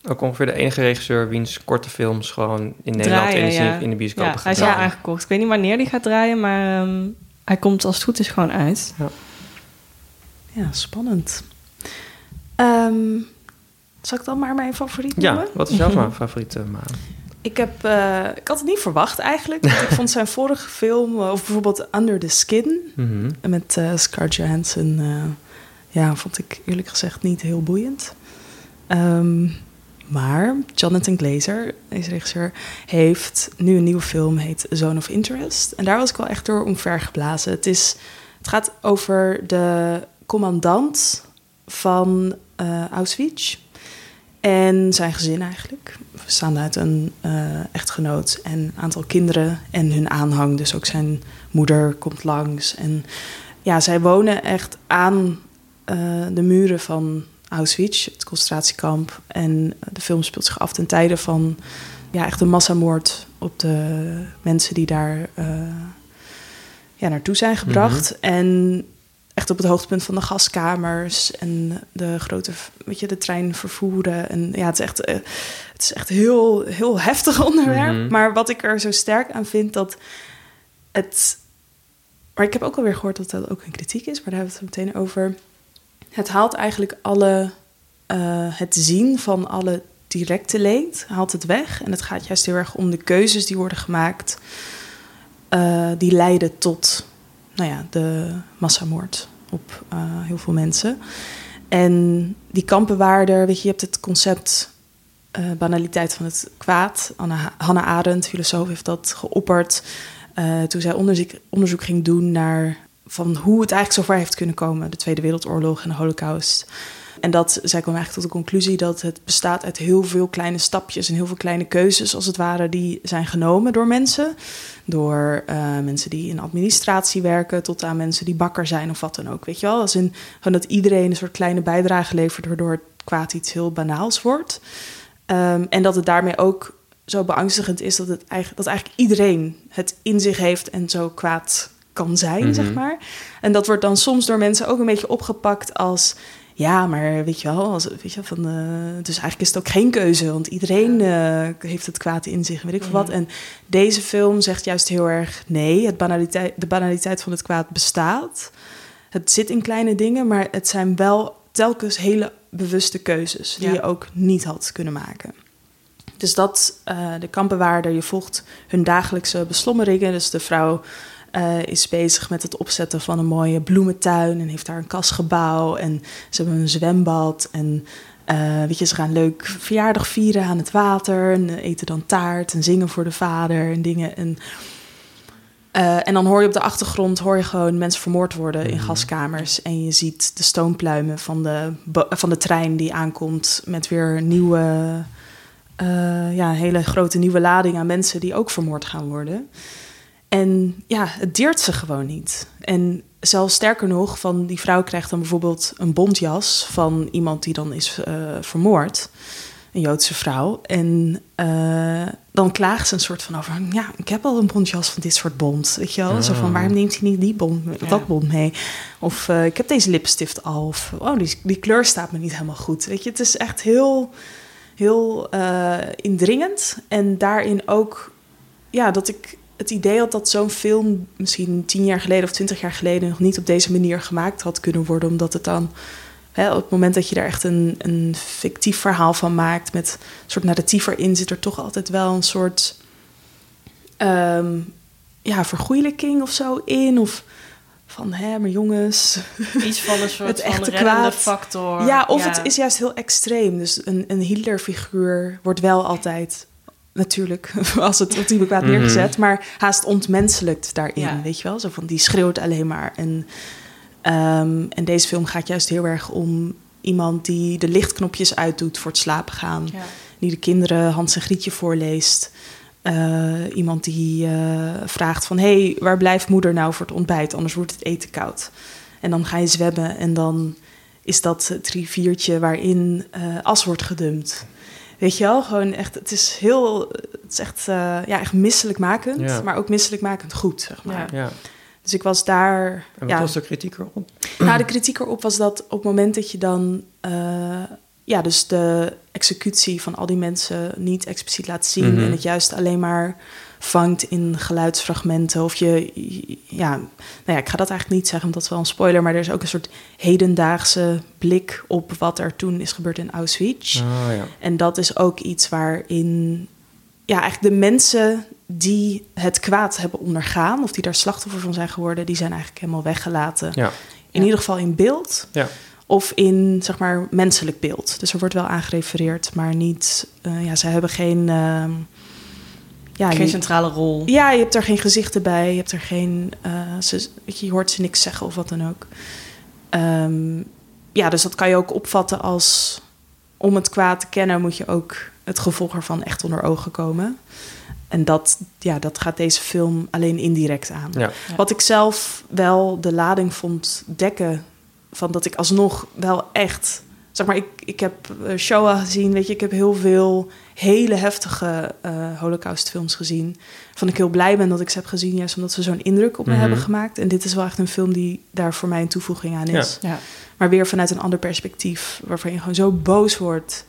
[0.08, 3.76] Ook ongeveer de enige regisseur wiens korte films gewoon in Nederland Draaien, in, de, ja.
[3.78, 4.82] in de bioscoop Ja, hij is al draaien.
[4.82, 5.22] aangekocht.
[5.22, 7.06] Ik weet niet wanneer die gaat draaien, maar ehm,
[7.44, 8.94] hij komt als het goed is gewoon uit.
[10.52, 11.42] Ja, spannend.
[12.56, 12.94] Ehm,
[14.02, 15.44] zal ik dan maar mijn favoriet noemen?
[15.44, 16.82] Ja, wat is jouw fa- favoriete Maan?
[17.40, 19.62] Ik, heb, eh, ik had het niet verwacht eigenlijk.
[19.62, 22.92] want ik vond zijn vorige film, eh, of bijvoorbeeld Under the Skin...
[22.96, 23.30] Mhm.
[23.48, 25.00] met eh Scarlett Johansson...
[25.88, 28.14] ja, vond ik eerlijk gezegd niet heel boeiend.
[28.86, 29.48] Ehm,
[30.06, 32.52] maar Jonathan Glazer, deze regisseur,
[32.86, 35.72] heeft nu een nieuwe film, heet Zone of Interest.
[35.72, 37.52] En daar was ik wel echt door omvergeblazen.
[37.52, 37.96] Het, is,
[38.38, 41.24] het gaat over de commandant
[41.66, 42.34] van
[42.90, 43.56] Auschwitz
[44.48, 45.96] en zijn gezin eigenlijk.
[46.24, 50.56] Bestaande uit een eh, echtgenoot en een aantal kinderen en hun aanhang.
[50.56, 52.74] Dus ook zijn moeder komt langs.
[52.74, 53.04] En
[53.62, 55.38] ja, zij wonen echt aan
[55.84, 55.96] eh,
[56.32, 59.20] de muren van Auschwitz, het concentratiekamp.
[59.26, 61.56] En de film speelt zich af ten tijde van
[62.10, 65.46] ja, echt een massamoord op de mensen die daar eh,
[66.94, 68.18] ja, naartoe zijn gebracht.
[68.20, 68.84] En
[69.38, 72.52] echt op het hoogtepunt van de gaskamers en de grote,
[72.84, 74.28] weet je, de trein vervoeren.
[74.28, 75.14] En ja, het is echt, eh,
[75.72, 77.94] het is echt heel, heel heftig onderwerp.
[77.94, 78.08] Mhm.
[78.10, 79.96] Maar wat ik er zo sterk aan vind, dat
[80.92, 81.38] het...
[82.34, 84.58] Maar ik heb ook alweer gehoord dat dat ook een kritiek is, maar daar hebben
[84.58, 85.34] we het meteen over.
[86.10, 87.50] Het haalt eigenlijk alle,
[88.06, 88.18] eh,
[88.58, 91.82] het zien van alle directe leed, haalt het weg.
[91.82, 94.38] En het gaat juist heel erg om de keuzes die worden gemaakt,
[95.48, 97.06] eh, die leiden tot
[97.58, 100.98] nou ja, de massamoord op eh, heel veel mensen.
[101.68, 104.70] En die kampenwaarder, weet je, je hebt het concept
[105.38, 107.12] uh, banaliteit van het kwaad.
[107.16, 109.82] Anna, Hannah Arendt, filosoof, heeft dat geopperd
[110.38, 114.54] uh, toen zij onderzoek, onderzoek ging doen naar van hoe het eigenlijk zover heeft kunnen
[114.54, 116.70] komen, de Tweede Wereldoorlog en de Holocaust.
[117.20, 120.58] En dat, zij kwam eigenlijk tot de conclusie dat het bestaat uit heel veel kleine
[120.58, 124.36] stapjes en heel veel kleine keuzes, als het ware, die zijn genomen door mensen.
[124.84, 129.14] Door uh, mensen die in administratie werken, tot aan mensen die bakker zijn of wat
[129.14, 129.44] dan ook.
[129.44, 129.80] Weet je wel?
[129.80, 133.72] Als in gewoon dat iedereen een soort kleine bijdrage levert, waardoor het kwaad iets heel
[133.72, 134.60] banaals wordt.
[135.26, 139.56] Um, en dat het daarmee ook zo beangstigend is dat, het eigenlijk, dat eigenlijk iedereen
[139.68, 142.54] het in zich heeft en zo kwaad kan zijn, mm -hmm.
[142.54, 142.98] zeg maar.
[143.40, 146.14] En dat wordt dan soms door mensen ook een beetje opgepakt als
[146.58, 149.68] ja, maar weet je wel, als, weet je, van, uh, dus eigenlijk is het ook
[149.68, 153.08] geen keuze, want iedereen uh, heeft het kwaad in zich, weet ik veel wat.
[153.08, 153.28] En
[153.66, 158.50] deze film zegt juist heel erg nee, het banaliteit, de banaliteit van het kwaad bestaat.
[159.10, 163.74] Het zit in kleine dingen, maar het zijn wel telkens hele bewuste keuzes die ja.
[163.74, 165.34] je ook niet had kunnen maken.
[166.16, 170.12] Dus dat, uh, de kampbewaarder, je volgt hun dagelijkse beslommeringen.
[170.12, 170.80] Dus de vrouw
[171.32, 175.76] uh, is bezig met het opzetten van een mooie bloementuin en heeft daar een kasgebouw
[175.76, 177.86] en ze hebben een zwembad en
[178.26, 182.52] uh, weet je, ze gaan leuk verjaardag vieren aan het water en eten dan taart
[182.52, 184.38] en zingen voor de vader en dingen en
[185.72, 188.78] uh, en dan hoor je op de achtergrond hoor je gewoon mensen vermoord worden in
[188.78, 189.62] gaskamers.
[189.62, 191.72] En je ziet de stoompluimen van de,
[192.10, 195.02] van de trein die aankomt met weer nieuwe,
[195.82, 199.48] uh, ja, hele grote nieuwe lading aan mensen die ook vermoord gaan worden.
[200.28, 202.46] En ja, het deert ze gewoon niet.
[202.60, 207.54] En zelfs sterker nog, van die vrouw krijgt dan bijvoorbeeld een bontjas van iemand die
[207.54, 209.10] dan is uh, vermoord.
[209.72, 210.60] Een Joodse vrouw.
[210.62, 213.52] En uh, dan klaagt ze een soort van over...
[213.70, 215.76] ja, ik heb al een bontjas van dit soort bont.
[215.78, 216.10] Weet je wel?
[216.10, 216.20] Oh.
[216.20, 217.86] Zo van, waarom neemt hij niet die bont, ja.
[217.86, 218.52] dat bont mee?
[218.98, 220.66] Of uh, ik heb deze lipstift al.
[220.66, 222.84] Of, oh, die, die kleur staat me niet helemaal goed.
[222.84, 224.10] Weet je, het is echt heel,
[224.74, 226.78] heel uh, indringend.
[226.88, 228.12] En daarin ook...
[228.70, 232.60] ja, dat ik het idee had dat zo'n film misschien tien jaar geleden of twintig
[232.60, 235.72] jaar geleden nog niet op deze manier gemaakt had kunnen worden, omdat het dan
[236.32, 239.98] hè, op het moment dat je daar echt een, een fictief verhaal van maakt met
[240.00, 242.76] een soort narratief erin, zit er toch altijd wel een soort
[243.98, 244.74] um,
[245.22, 246.98] ja, vergoeilijking of zo in.
[246.98, 247.24] Of
[247.86, 249.18] van, hè, maar jongens.
[249.64, 251.14] Iets van een soort het echte kwaad.
[251.14, 251.86] factor.
[251.86, 252.28] Ja, of ja.
[252.28, 253.58] het is juist heel extreem.
[253.58, 256.46] Dus een, een Hitler-figuur wordt wel altijd
[256.98, 258.76] natuurlijk, als het ultieme kwaad mm -hmm.
[258.76, 261.20] neergezet, maar haast ontmenselijkt daarin, ja.
[261.22, 261.60] weet je wel?
[261.60, 262.92] Zo van, die schreeuwt alleen maar.
[262.96, 263.26] En,
[264.02, 268.90] um, en deze film gaat juist heel erg om iemand die de lichtknopjes uitdoet voor
[268.90, 269.68] het slapen gaan.
[269.72, 269.82] Ja.
[270.18, 272.32] Die de kinderen Hans en Grietje voorleest.
[272.82, 277.34] Uh, iemand die uh, vraagt van, hé, hey, waar blijft moeder nou voor het ontbijt?
[277.34, 278.50] Anders wordt het eten koud.
[279.00, 280.56] En dan ga je zwemmen en dan
[281.02, 284.46] is dat het riviertje waarin uh, as wordt gedumpt.
[284.98, 286.88] Weet je wel, gewoon echt, het is heel,
[287.22, 287.74] het is echt, uh,
[288.06, 289.42] ja, echt misselijkmakend, ja.
[289.42, 291.14] maar ook misselijkmakend goed, zeg maar.
[291.14, 291.30] Ja.
[291.82, 292.72] Dus ik was daar.
[292.72, 294.10] En wat ja, was de kritiek erop?
[294.38, 297.62] Nou, de kritiek erop was dat op het moment dat je dan, uh,
[298.04, 302.04] ja, dus de executie van al die mensen niet expliciet laat zien mm -hmm.
[302.04, 303.16] en het juist alleen maar
[303.58, 305.44] vangt in geluidsfragmenten.
[305.44, 305.92] Of je,
[306.44, 306.88] ja, nou
[307.24, 309.30] ja, ik ga dat eigenlijk niet zeggen, omdat het wel een spoiler, maar er is
[309.30, 313.80] ook een soort hedendaagse blik op wat er toen is gebeurd in Auschwitz.
[313.80, 314.24] Oh, ja.
[314.38, 316.48] En dat is ook iets waarin,
[317.04, 321.68] ja, eigenlijk de mensen die het kwaad hebben ondergaan, of die daar slachtoffer van zijn
[321.68, 323.52] geworden, die zijn eigenlijk helemaal weggelaten.
[323.54, 323.70] Ja.
[324.10, 325.28] In ieder geval in beeld.
[325.32, 325.48] Ja.
[325.86, 328.00] Of in, zeg maar, menselijk beeld.
[328.00, 330.06] Dus er wordt wel aangerefereerd, maar niet...
[330.22, 331.28] Uh, ja, ze hebben geen...
[331.28, 331.64] Uh,
[332.98, 334.02] ja, geen centrale rol.
[334.06, 335.50] Ja, je hebt er geen gezichten bij.
[335.50, 336.32] Je hebt er geen.
[336.46, 338.86] Uh, ze, weet je, je hoort ze niks zeggen of wat dan ook.
[339.70, 340.44] Um,
[340.92, 342.80] ja, dus dat kan je ook opvatten als.
[343.36, 347.18] Om het kwaad te kennen, moet je ook het gevolg ervan echt onder ogen komen.
[347.88, 350.90] En dat, ja, dat gaat deze film alleen indirect aan.
[350.92, 351.10] Ja.
[351.36, 354.44] Wat ik zelf wel de lading vond dekken.
[354.92, 356.82] Van dat ik alsnog wel echt.
[357.12, 357.94] Zeg maar, ik, ik heb
[358.36, 363.36] Shoah gezien, weet je, ik heb heel veel hele heftige uh, holocaustfilms gezien.
[363.74, 366.18] Van ik heel blij ben dat ik ze heb gezien, juist omdat ze zo'n indruk
[366.18, 366.46] op me mm -hmm.
[366.46, 366.98] hebben gemaakt.
[366.98, 369.78] En dit is wel echt een film die daar voor mij een toevoeging aan is.
[369.80, 369.88] Ja.
[369.88, 369.98] Ja.
[370.36, 373.66] Maar weer vanuit een ander perspectief, waarvan je gewoon zo boos wordt.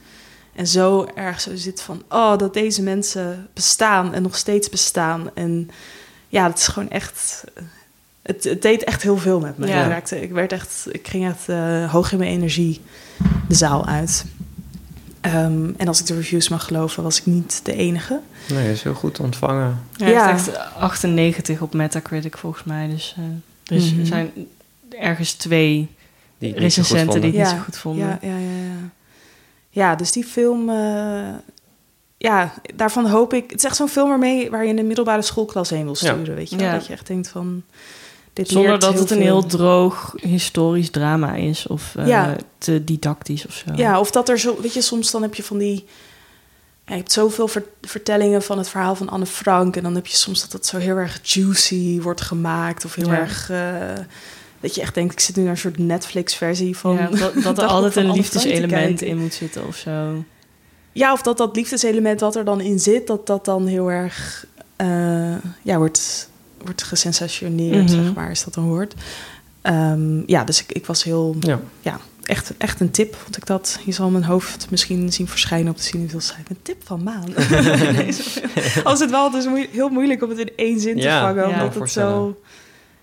[0.55, 5.29] En zo erg zo zit van, oh, dat deze mensen bestaan en nog steeds bestaan.
[5.33, 5.69] En
[6.27, 7.43] ja, het is gewoon echt...
[8.21, 9.67] Het, het deed echt heel veel met me.
[9.67, 9.83] Ja.
[9.83, 12.81] Ik, raakte, ik, werd echt, ik ging echt uh, hoog in mijn energie
[13.47, 14.25] de zaal uit.
[15.21, 18.19] Um, en als ik de reviews mag geloven, was ik niet de enige.
[18.49, 19.83] Nee, is heel goed ontvangen.
[19.95, 20.31] Ja, ja.
[20.31, 22.87] echt 98 op Metacritic volgens mij.
[22.87, 23.25] Dus uh,
[23.77, 24.05] er mm -hmm.
[24.05, 24.31] zijn
[24.89, 25.89] ergens twee
[26.37, 28.07] die recensenten die het ja, niet zo goed vonden.
[28.07, 28.89] Ja, ja, ja, ja.
[29.69, 31.29] ja dus die film, uh,
[32.17, 33.49] ja, daarvan hoop ik...
[33.49, 36.35] Het is echt zo'n film waarmee, waar je in de middelbare schoolklas heen wil sturen,
[36.35, 36.65] weet je wel?
[36.65, 36.73] Ja.
[36.73, 37.63] Dat je echt denkt van...
[38.33, 39.25] Dit Zonder dat het een veel.
[39.25, 42.35] heel droog historisch drama is of eh, Ja.
[42.57, 43.73] te didactisch of zo.
[43.75, 44.57] Ja, of dat er zo...
[44.61, 45.85] Weet je, soms dan heb je van die...
[46.85, 49.75] ja, je hebt zoveel ver- vertellingen van het verhaal van Anne Frank...
[49.75, 52.85] en dan heb je soms dat het zo heel erg juicy wordt gemaakt...
[52.85, 53.19] of heel Ja.
[53.19, 53.49] erg...
[53.49, 54.05] eh,
[54.59, 56.95] dat je echt denkt, ik zit nu naar een soort Netflix-versie van...
[56.95, 60.23] Ja, dat, dat er altijd een liefdeselement in moet zitten of zo.
[60.91, 64.45] Ja, of dat dat liefdeselement wat er dan in zit, dat dat dan heel erg
[64.75, 66.28] eh, ja, wordt,
[66.63, 68.03] wordt gesensationeerd, Mhm.
[68.03, 68.93] zeg maar, is dat een woord.
[69.61, 71.59] Ehm, ja, dus ik, ik was heel, Ja.
[71.81, 73.79] ja, echt, echt een tip, vond ik dat.
[73.85, 75.83] Je zal mijn hoofd misschien zien verschijnen op de
[76.19, 76.37] site.
[76.49, 77.35] Een tip van Maan.
[78.83, 81.53] Als het wel, moe- heel moeilijk om het in één zin te vangen, ja.
[81.63, 82.39] omdat het zo,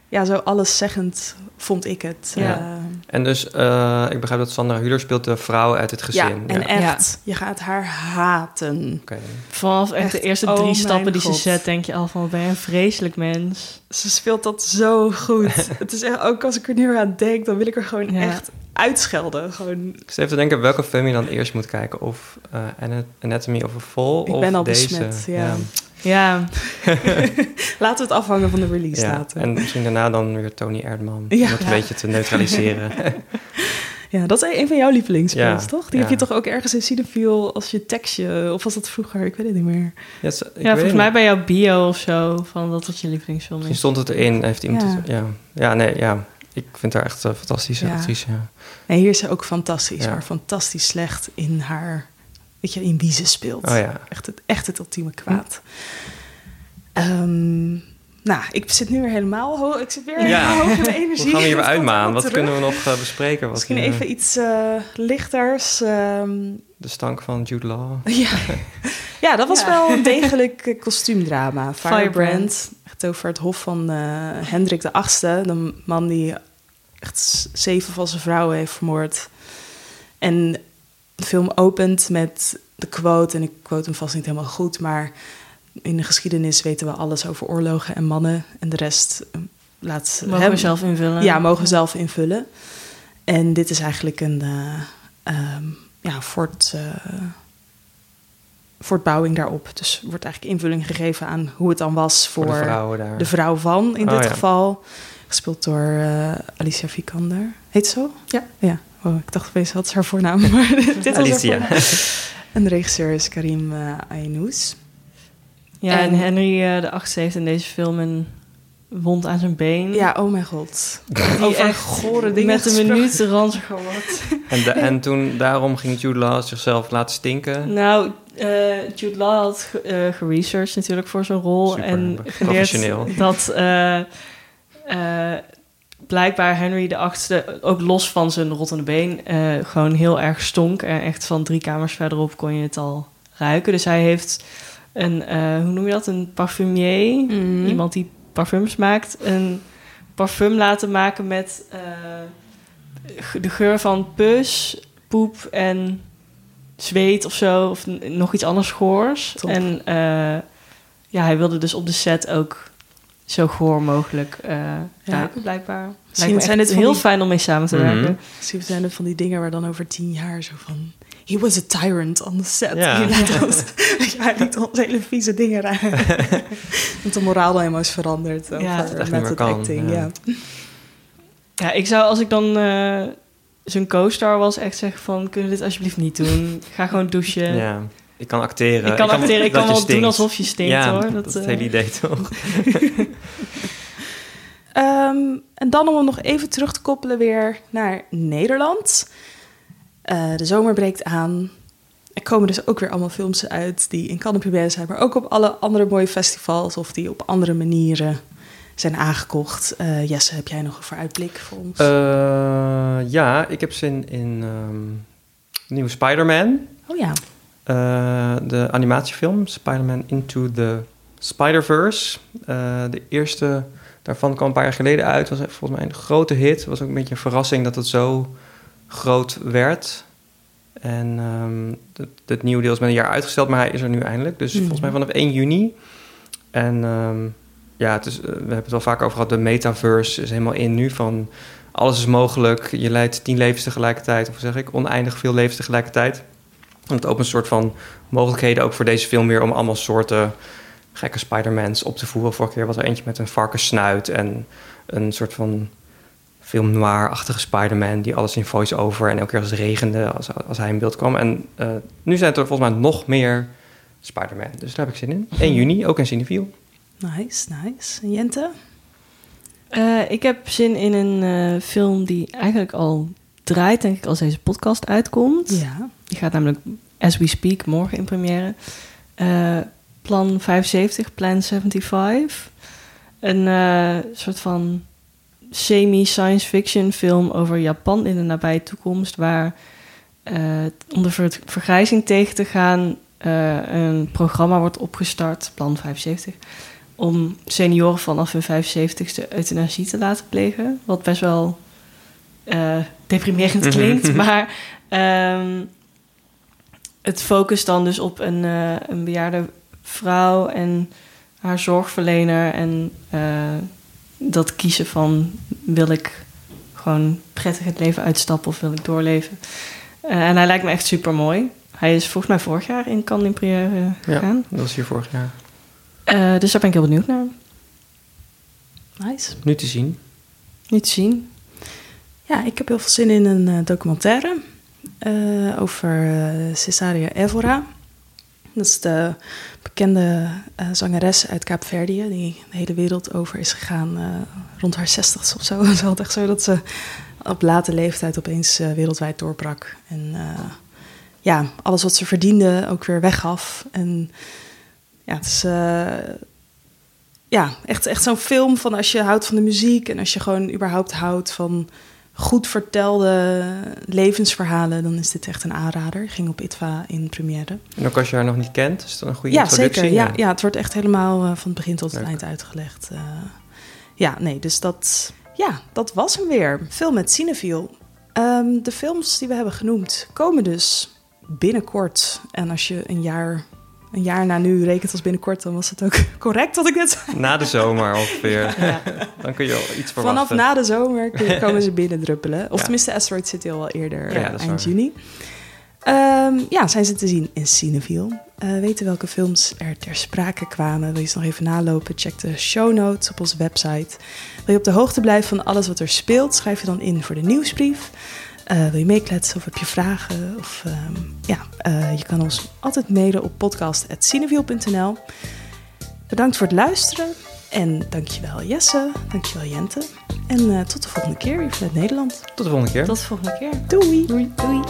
[0.09, 2.32] ja, zo alleszeggend vond ik het.
[2.34, 2.59] Ja.
[2.59, 2.84] Eh,
[3.16, 6.42] En dus, eh, ik begrijp dat Sandra Hüller speelt de vrouw uit het ja, gezin.
[6.46, 8.98] en echt, je gaat haar haten.
[9.02, 9.18] Oké.
[9.48, 11.34] Vanaf echt, de eerste oh drie stappen die God.
[11.34, 13.82] ze zet, denk je al van, wat ben je een vreselijk mens.
[13.88, 15.68] Ze speelt dat zo goed.
[15.78, 17.84] het is echt, ook als ik er nu weer aan denk, dan wil ik er
[17.84, 18.20] gewoon Ja.
[18.20, 19.52] echt uitschelden.
[19.52, 22.00] Gewoon, Ik zit even te denken welke film je dan eerst moet kijken.
[22.00, 24.88] Of eh, Ana- Anatomy of a Fall Ik of ben al deze.
[24.88, 25.56] besmet, ja.
[26.07, 26.44] Ja,
[27.78, 29.42] laten we het afhangen van de release Ja, datum.
[29.42, 31.24] En misschien daarna dan weer Tony Erdman.
[31.28, 31.44] Ja.
[31.44, 32.90] Om het een beetje te neutraliseren.
[34.11, 35.88] Ja, dat is een van jouw lievelingsfilms, Ja, toch?
[35.90, 38.50] Die heb je toch ook ergens in Cinefiel als je tekstje...
[38.52, 39.24] Of was dat vroeger?
[39.24, 39.92] Ik weet het niet meer.
[40.20, 40.94] ja, ik volgens niet.
[40.94, 43.92] mij bij jouw bio of zo, van dat het je lievelingsfilm Misschien is.
[43.94, 44.44] stond het erin.
[44.44, 44.88] Heeft iemand Ja.
[44.96, 45.07] het...
[45.07, 45.24] Ja.
[45.52, 46.24] ja, nee, ja.
[46.52, 47.94] Ik vind haar echt een fantastische Ja.
[47.94, 48.26] actrice.
[48.30, 48.46] Ja.
[48.86, 50.04] Nee, hier is ze ook fantastisch.
[50.04, 50.11] Ja.
[50.11, 52.07] Maar fantastisch slecht in haar...
[52.66, 53.68] Weet je, in wie ze speelt.
[53.68, 54.00] Oh ja.
[54.08, 55.60] Echt het, echt het ultieme kwaad.
[56.92, 57.72] Ehm,
[58.22, 59.76] nou, ik zit nu weer helemaal hoog.
[59.80, 60.46] Ik zit weer Ja.
[60.48, 61.22] helemaal hoog in mijn energie.
[61.24, 62.12] Hoe gaan we hier weer uitmaan?
[62.12, 62.36] Wat terug.
[62.36, 63.42] kunnen we nog eh, bespreken?
[63.46, 65.80] Wat Misschien je- even iets eh, lichters.
[65.82, 66.38] ehm,
[66.76, 67.92] De stank van Jude Law.
[68.24, 68.30] ja.
[69.20, 69.66] ja, dat was Ja.
[69.68, 71.72] wel een degelijk eh, kostuumdrama.
[71.74, 72.02] Firebrand.
[72.04, 72.70] Firebrand.
[72.84, 73.96] Echt over het hof van eh,
[74.50, 75.40] Hendrik de Achtste.
[75.46, 76.34] De man die
[76.98, 79.28] echt zeven van zijn vrouwen heeft vermoord.
[80.18, 80.56] En
[81.16, 85.10] de film opent met de quote, en ik quote hem vast niet helemaal goed, maar
[85.82, 88.44] in de geschiedenis weten we alles over oorlogen en mannen.
[88.58, 89.40] En de rest eh,
[89.78, 91.22] laat Mogen hem we zelf invullen?
[91.22, 92.46] ja, mogen we zelf invullen.
[93.24, 94.80] En dit is eigenlijk een eh,
[95.22, 95.64] ehm,
[96.00, 96.80] ja, voort, eh,
[98.80, 99.70] voortbouwing daarop.
[99.74, 102.98] Dus er wordt eigenlijk invulling gegeven aan hoe het dan was voor, Voor de vrouwen
[102.98, 103.18] daar.
[103.18, 104.30] de vrouw van, in Oh, dit ja.
[104.30, 104.84] geval.
[105.26, 107.52] Gespeeld door eh, Alicia Vikander.
[107.70, 108.10] Heet ze zo?
[108.26, 108.46] Ja.
[108.58, 108.78] Ja.
[109.07, 110.40] Oh, ik dacht opeens, wat is haar voornaam?
[110.52, 111.59] Maar dit was haar Alicia.
[111.59, 111.80] voornaam.
[112.52, 114.74] En de regisseur is Karim uh, Aynouz.
[115.80, 118.26] Ja, en, En- Henry eh, de Achtste heeft in deze film een
[118.88, 119.92] wond aan zijn been.
[119.94, 121.02] Ja, oh mijn god.
[121.07, 124.22] die Over echt gore dingen met een minuut ranziger wordt.
[124.48, 127.72] En, de- en toen, daarom ging Jude Law zichzelf laten stinken.
[127.72, 131.68] Nou, eh Jude Law had ge- eh, geresearched natuurlijk voor zijn rol.
[131.70, 132.98] Super, en professioneel.
[133.00, 133.98] geleerd dat eh,
[134.86, 135.38] eh,
[136.07, 140.82] blijkbaar Henry de Achtste, ook los van zijn rottende been, eh, gewoon heel erg stonk.
[140.82, 143.72] En echt van drie kamers verderop kon je het al ruiken.
[143.72, 144.44] Dus hij heeft
[144.92, 147.66] een, eh, hoe noem je dat, een parfumier, Mhm.
[147.66, 149.62] iemand die parfums maakt, een
[150.14, 151.80] parfum laten maken met eh,
[153.40, 156.02] de geur van pus, poep en
[156.76, 159.34] zweet of zo, of nog iets anders goors.
[159.36, 159.50] Top.
[159.50, 159.82] En
[161.09, 162.70] ja, hij wilde dus op de set ook
[163.27, 164.59] zo goor mogelijk eh
[165.05, 165.89] ruiken, blijkbaar.
[166.09, 167.85] Misschien zijn van heel die- fijn om mee samen te Mhm.
[167.95, 168.18] werken.
[168.37, 170.93] Misschien zijn er van die dingen waar dan over tien jaar zo van...
[171.24, 172.77] He was a tyrant on the set.
[172.77, 172.97] Ja.
[173.01, 173.62] He liet ons,
[174.16, 175.91] ja, hij liet ons hele vieze dingen ruiken.
[177.03, 179.91] Dat de moraal dan helemaal is veranderd over Ja, het meer method kan, acting.
[179.91, 180.09] ja.
[180.24, 180.35] Ja.
[181.55, 183.03] Ja, ik zou als ik dan eh,
[183.64, 185.31] zijn co-star was echt zeggen van...
[185.31, 186.62] kunnen we dit alsjeblieft niet doen?
[186.74, 187.57] Ga gewoon douchen.
[187.57, 187.83] Ja.
[188.16, 188.90] Ik kan acteren.
[188.90, 191.00] Ik kan acteren, ik kan je wel doen alsof je stinkt ja, hoor.
[191.00, 192.28] Dat, Dat, is het hele idee toch?
[194.72, 199.10] Ehm, en dan om hem nog even terug te koppelen weer naar Nederland.
[200.02, 201.50] Eh, de zomer breekt aan.
[202.12, 204.86] Er komen dus ook weer allemaal films uit die in Cannes zijn...
[204.88, 206.76] maar ook op alle andere mooie festivals...
[206.76, 208.20] of die op andere manieren
[208.74, 209.76] zijn aangekocht.
[209.76, 211.78] Eh, Jesse, heb jij nog een vooruitblik voor ons?
[211.78, 214.84] Eh, ja, ik heb zin in ehm,
[215.66, 216.66] de nieuwe Spider-Man.
[216.86, 217.12] oh ja.
[217.66, 220.78] Eh, de animatiefilm Spider-Man Into the
[221.18, 222.18] Spider-Verse.
[222.46, 223.64] Eh, de eerste
[224.02, 225.28] daarvan kwam een paar jaar geleden uit.
[225.28, 226.64] Was volgens mij een grote hit.
[226.64, 228.34] Was ook een beetje een verrassing dat het zo
[228.86, 230.04] groot werd.
[230.80, 233.88] En ehm, het, het nieuwe deel is met een jaar uitgesteld, maar hij is er
[233.88, 234.38] nu eindelijk.
[234.38, 234.60] Dus Mhm.
[234.60, 235.74] volgens mij vanaf 1 juni.
[236.50, 237.26] En ehm,
[237.76, 239.28] ja, het is, eh, we hebben het wel vaak over gehad.
[239.28, 241.28] De metaverse is helemaal in nu van
[241.72, 242.68] alles is mogelijk.
[242.70, 246.22] Je leidt tien levens tegelijkertijd, of zeg ik, oneindig veel levens tegelijkertijd.
[246.89, 247.74] En het opent een soort van
[248.09, 250.34] mogelijkheden ook voor deze film weer om allemaal soorten
[250.93, 252.32] gekke Spider-Mans op te voeren.
[252.32, 254.47] Vorige keer was er eentje met een varkenssnuit en
[254.87, 255.68] een soort van
[256.41, 260.59] film noir-achtige Spider-Man die alles in voice-over en elke keer als het regende als, als
[260.59, 261.16] hij in beeld kwam.
[261.16, 261.68] En uh,
[262.03, 263.49] nu zijn er volgens mij nog meer
[264.01, 264.51] Spider-Man.
[264.59, 265.28] Dus daar heb ik zin in.
[265.39, 266.51] 1 juni, ook in Cineviel.
[266.99, 268.03] Nice, nice.
[268.03, 268.51] En Jente?
[269.70, 273.09] Uh, ik heb zin in een uh, film die eigenlijk al
[273.47, 275.61] draait, denk ik, als deze podcast uitkomt.
[275.61, 275.88] Ja.
[276.05, 276.59] Die gaat namelijk,
[276.99, 278.55] as we speak, morgen in première.
[279.16, 279.59] Uh,
[280.03, 282.51] Plan 75, Plan 75.
[283.20, 284.82] Een soort van
[285.51, 289.55] semi-science fiction film over Japan in de nabije toekomst, waar
[290.94, 296.34] om de ver vergrijzing tegen te gaan een programma wordt opgestart, Plan 75
[296.97, 300.80] om senioren vanaf hun 75ste euthanasie te laten plegen.
[300.84, 301.59] Wat best wel
[302.47, 302.76] uh,
[303.07, 303.70] deprimerend mhm.
[303.70, 304.14] klinkt.
[304.24, 304.55] maar
[305.38, 305.68] um,
[307.03, 309.44] het focust dan dus op een, uh, een bejaarde
[309.82, 310.92] vrouw en
[311.40, 312.53] haar zorgverlener.
[312.53, 313.20] En uh,
[314.16, 315.32] dat kiezen van
[315.64, 316.24] wil ik
[316.72, 319.38] gewoon prettig het leven uitstappen of wil ik doorleven.
[320.01, 321.51] en hij lijkt me echt super mooi.
[321.70, 324.36] Hij is volgens mij vorig jaar in Cannes in première gegaan.
[324.36, 325.30] Ja, dat was hier vorig jaar.
[326.40, 327.24] Dus daar ben ik heel benieuwd naar.
[328.97, 329.32] Nice.
[329.42, 329.99] Nu te zien.
[330.68, 331.30] Nu te zien.
[332.29, 334.37] Ja, ik heb heel veel zin in een uh, documentaire
[335.07, 336.20] uh, over
[336.55, 337.66] Cesaria Evora.
[338.53, 339.14] Dat is de
[339.62, 340.29] bekende
[340.72, 344.27] zangeres uit Kaapverdië, die de hele wereld over is gegaan
[344.59, 345.64] rond haar zestigste of zo.
[345.64, 346.59] Het was echt zo dat ze
[347.22, 349.77] op late leeftijd opeens wereldwijd doorbrak.
[349.89, 350.14] En
[351.20, 353.66] ja, alles wat ze verdiende ook weer weggaf.
[353.70, 354.11] En
[355.05, 355.43] ja, het is
[357.29, 360.20] ja, echt, echt zo'n film van als je houdt van de muziek en als je
[360.20, 361.68] gewoon überhaupt houdt van
[362.16, 363.44] goed vertelde
[363.84, 366.08] levensverhalen, dan is dit echt een aanrader.
[366.08, 367.58] ging op ITVA in première.
[367.76, 369.82] En ook als je haar nog niet kent, is dat een goede ja, introductie?
[369.82, 372.88] Zeker, ja, ja, het wordt echt helemaal uh, van het begin tot het eind uitgelegd.
[372.92, 372.98] Uh,
[373.94, 376.66] ja, nee, dus dat, ja, dat was hem weer.
[376.68, 377.76] Film met Cinefiel.
[378.18, 380.90] Um, de films die we hebben genoemd komen dus
[381.26, 382.20] binnenkort.
[382.30, 383.44] En als je een jaar
[383.93, 386.91] een jaar na nu rekent als binnenkort, dan was het ook correct wat ik net
[386.91, 387.18] zei.
[387.18, 388.55] Na de zomer ongeveer.
[388.59, 388.80] Ja.
[389.20, 390.26] Dan kun je al iets verwachten.
[390.26, 391.11] Vanaf na de zomer
[391.45, 392.47] komen ze binnendruppelen.
[392.51, 392.62] Of ja.
[392.62, 394.93] tenminste, Asteroid City al wel eerder, ja, uh, eind juni.
[395.89, 398.20] Um, ja, zijn ze te zien in Cineville.
[398.45, 400.93] Uh, weten welke films er ter sprake kwamen?
[400.93, 401.95] Wil je ze nog even nalopen?
[401.99, 403.97] Check de show notes op onze website.
[404.45, 406.34] Wil je op de hoogte blijven van alles wat er speelt?
[406.34, 407.91] Schrijf je dan in voor de nieuwsbrief.
[408.53, 410.34] Uh, wil je meekletsen of heb je vragen?
[410.38, 411.38] Of, um, ja,
[411.68, 414.97] uh, je kan ons altijd mailen op podcast.cineviel.nl.
[416.09, 417.09] Bedankt voor het luisteren.
[417.51, 419.82] En dankjewel Jesse, dankjewel Jente.
[420.26, 422.22] En uh, tot de volgende keer hier vanuit Nederland.
[422.34, 422.84] Tot de volgende keer.
[422.84, 423.51] Tot de volgende keer.
[423.66, 424.07] Doei.
[424.07, 424.32] Doei.
[424.36, 424.61] Doei.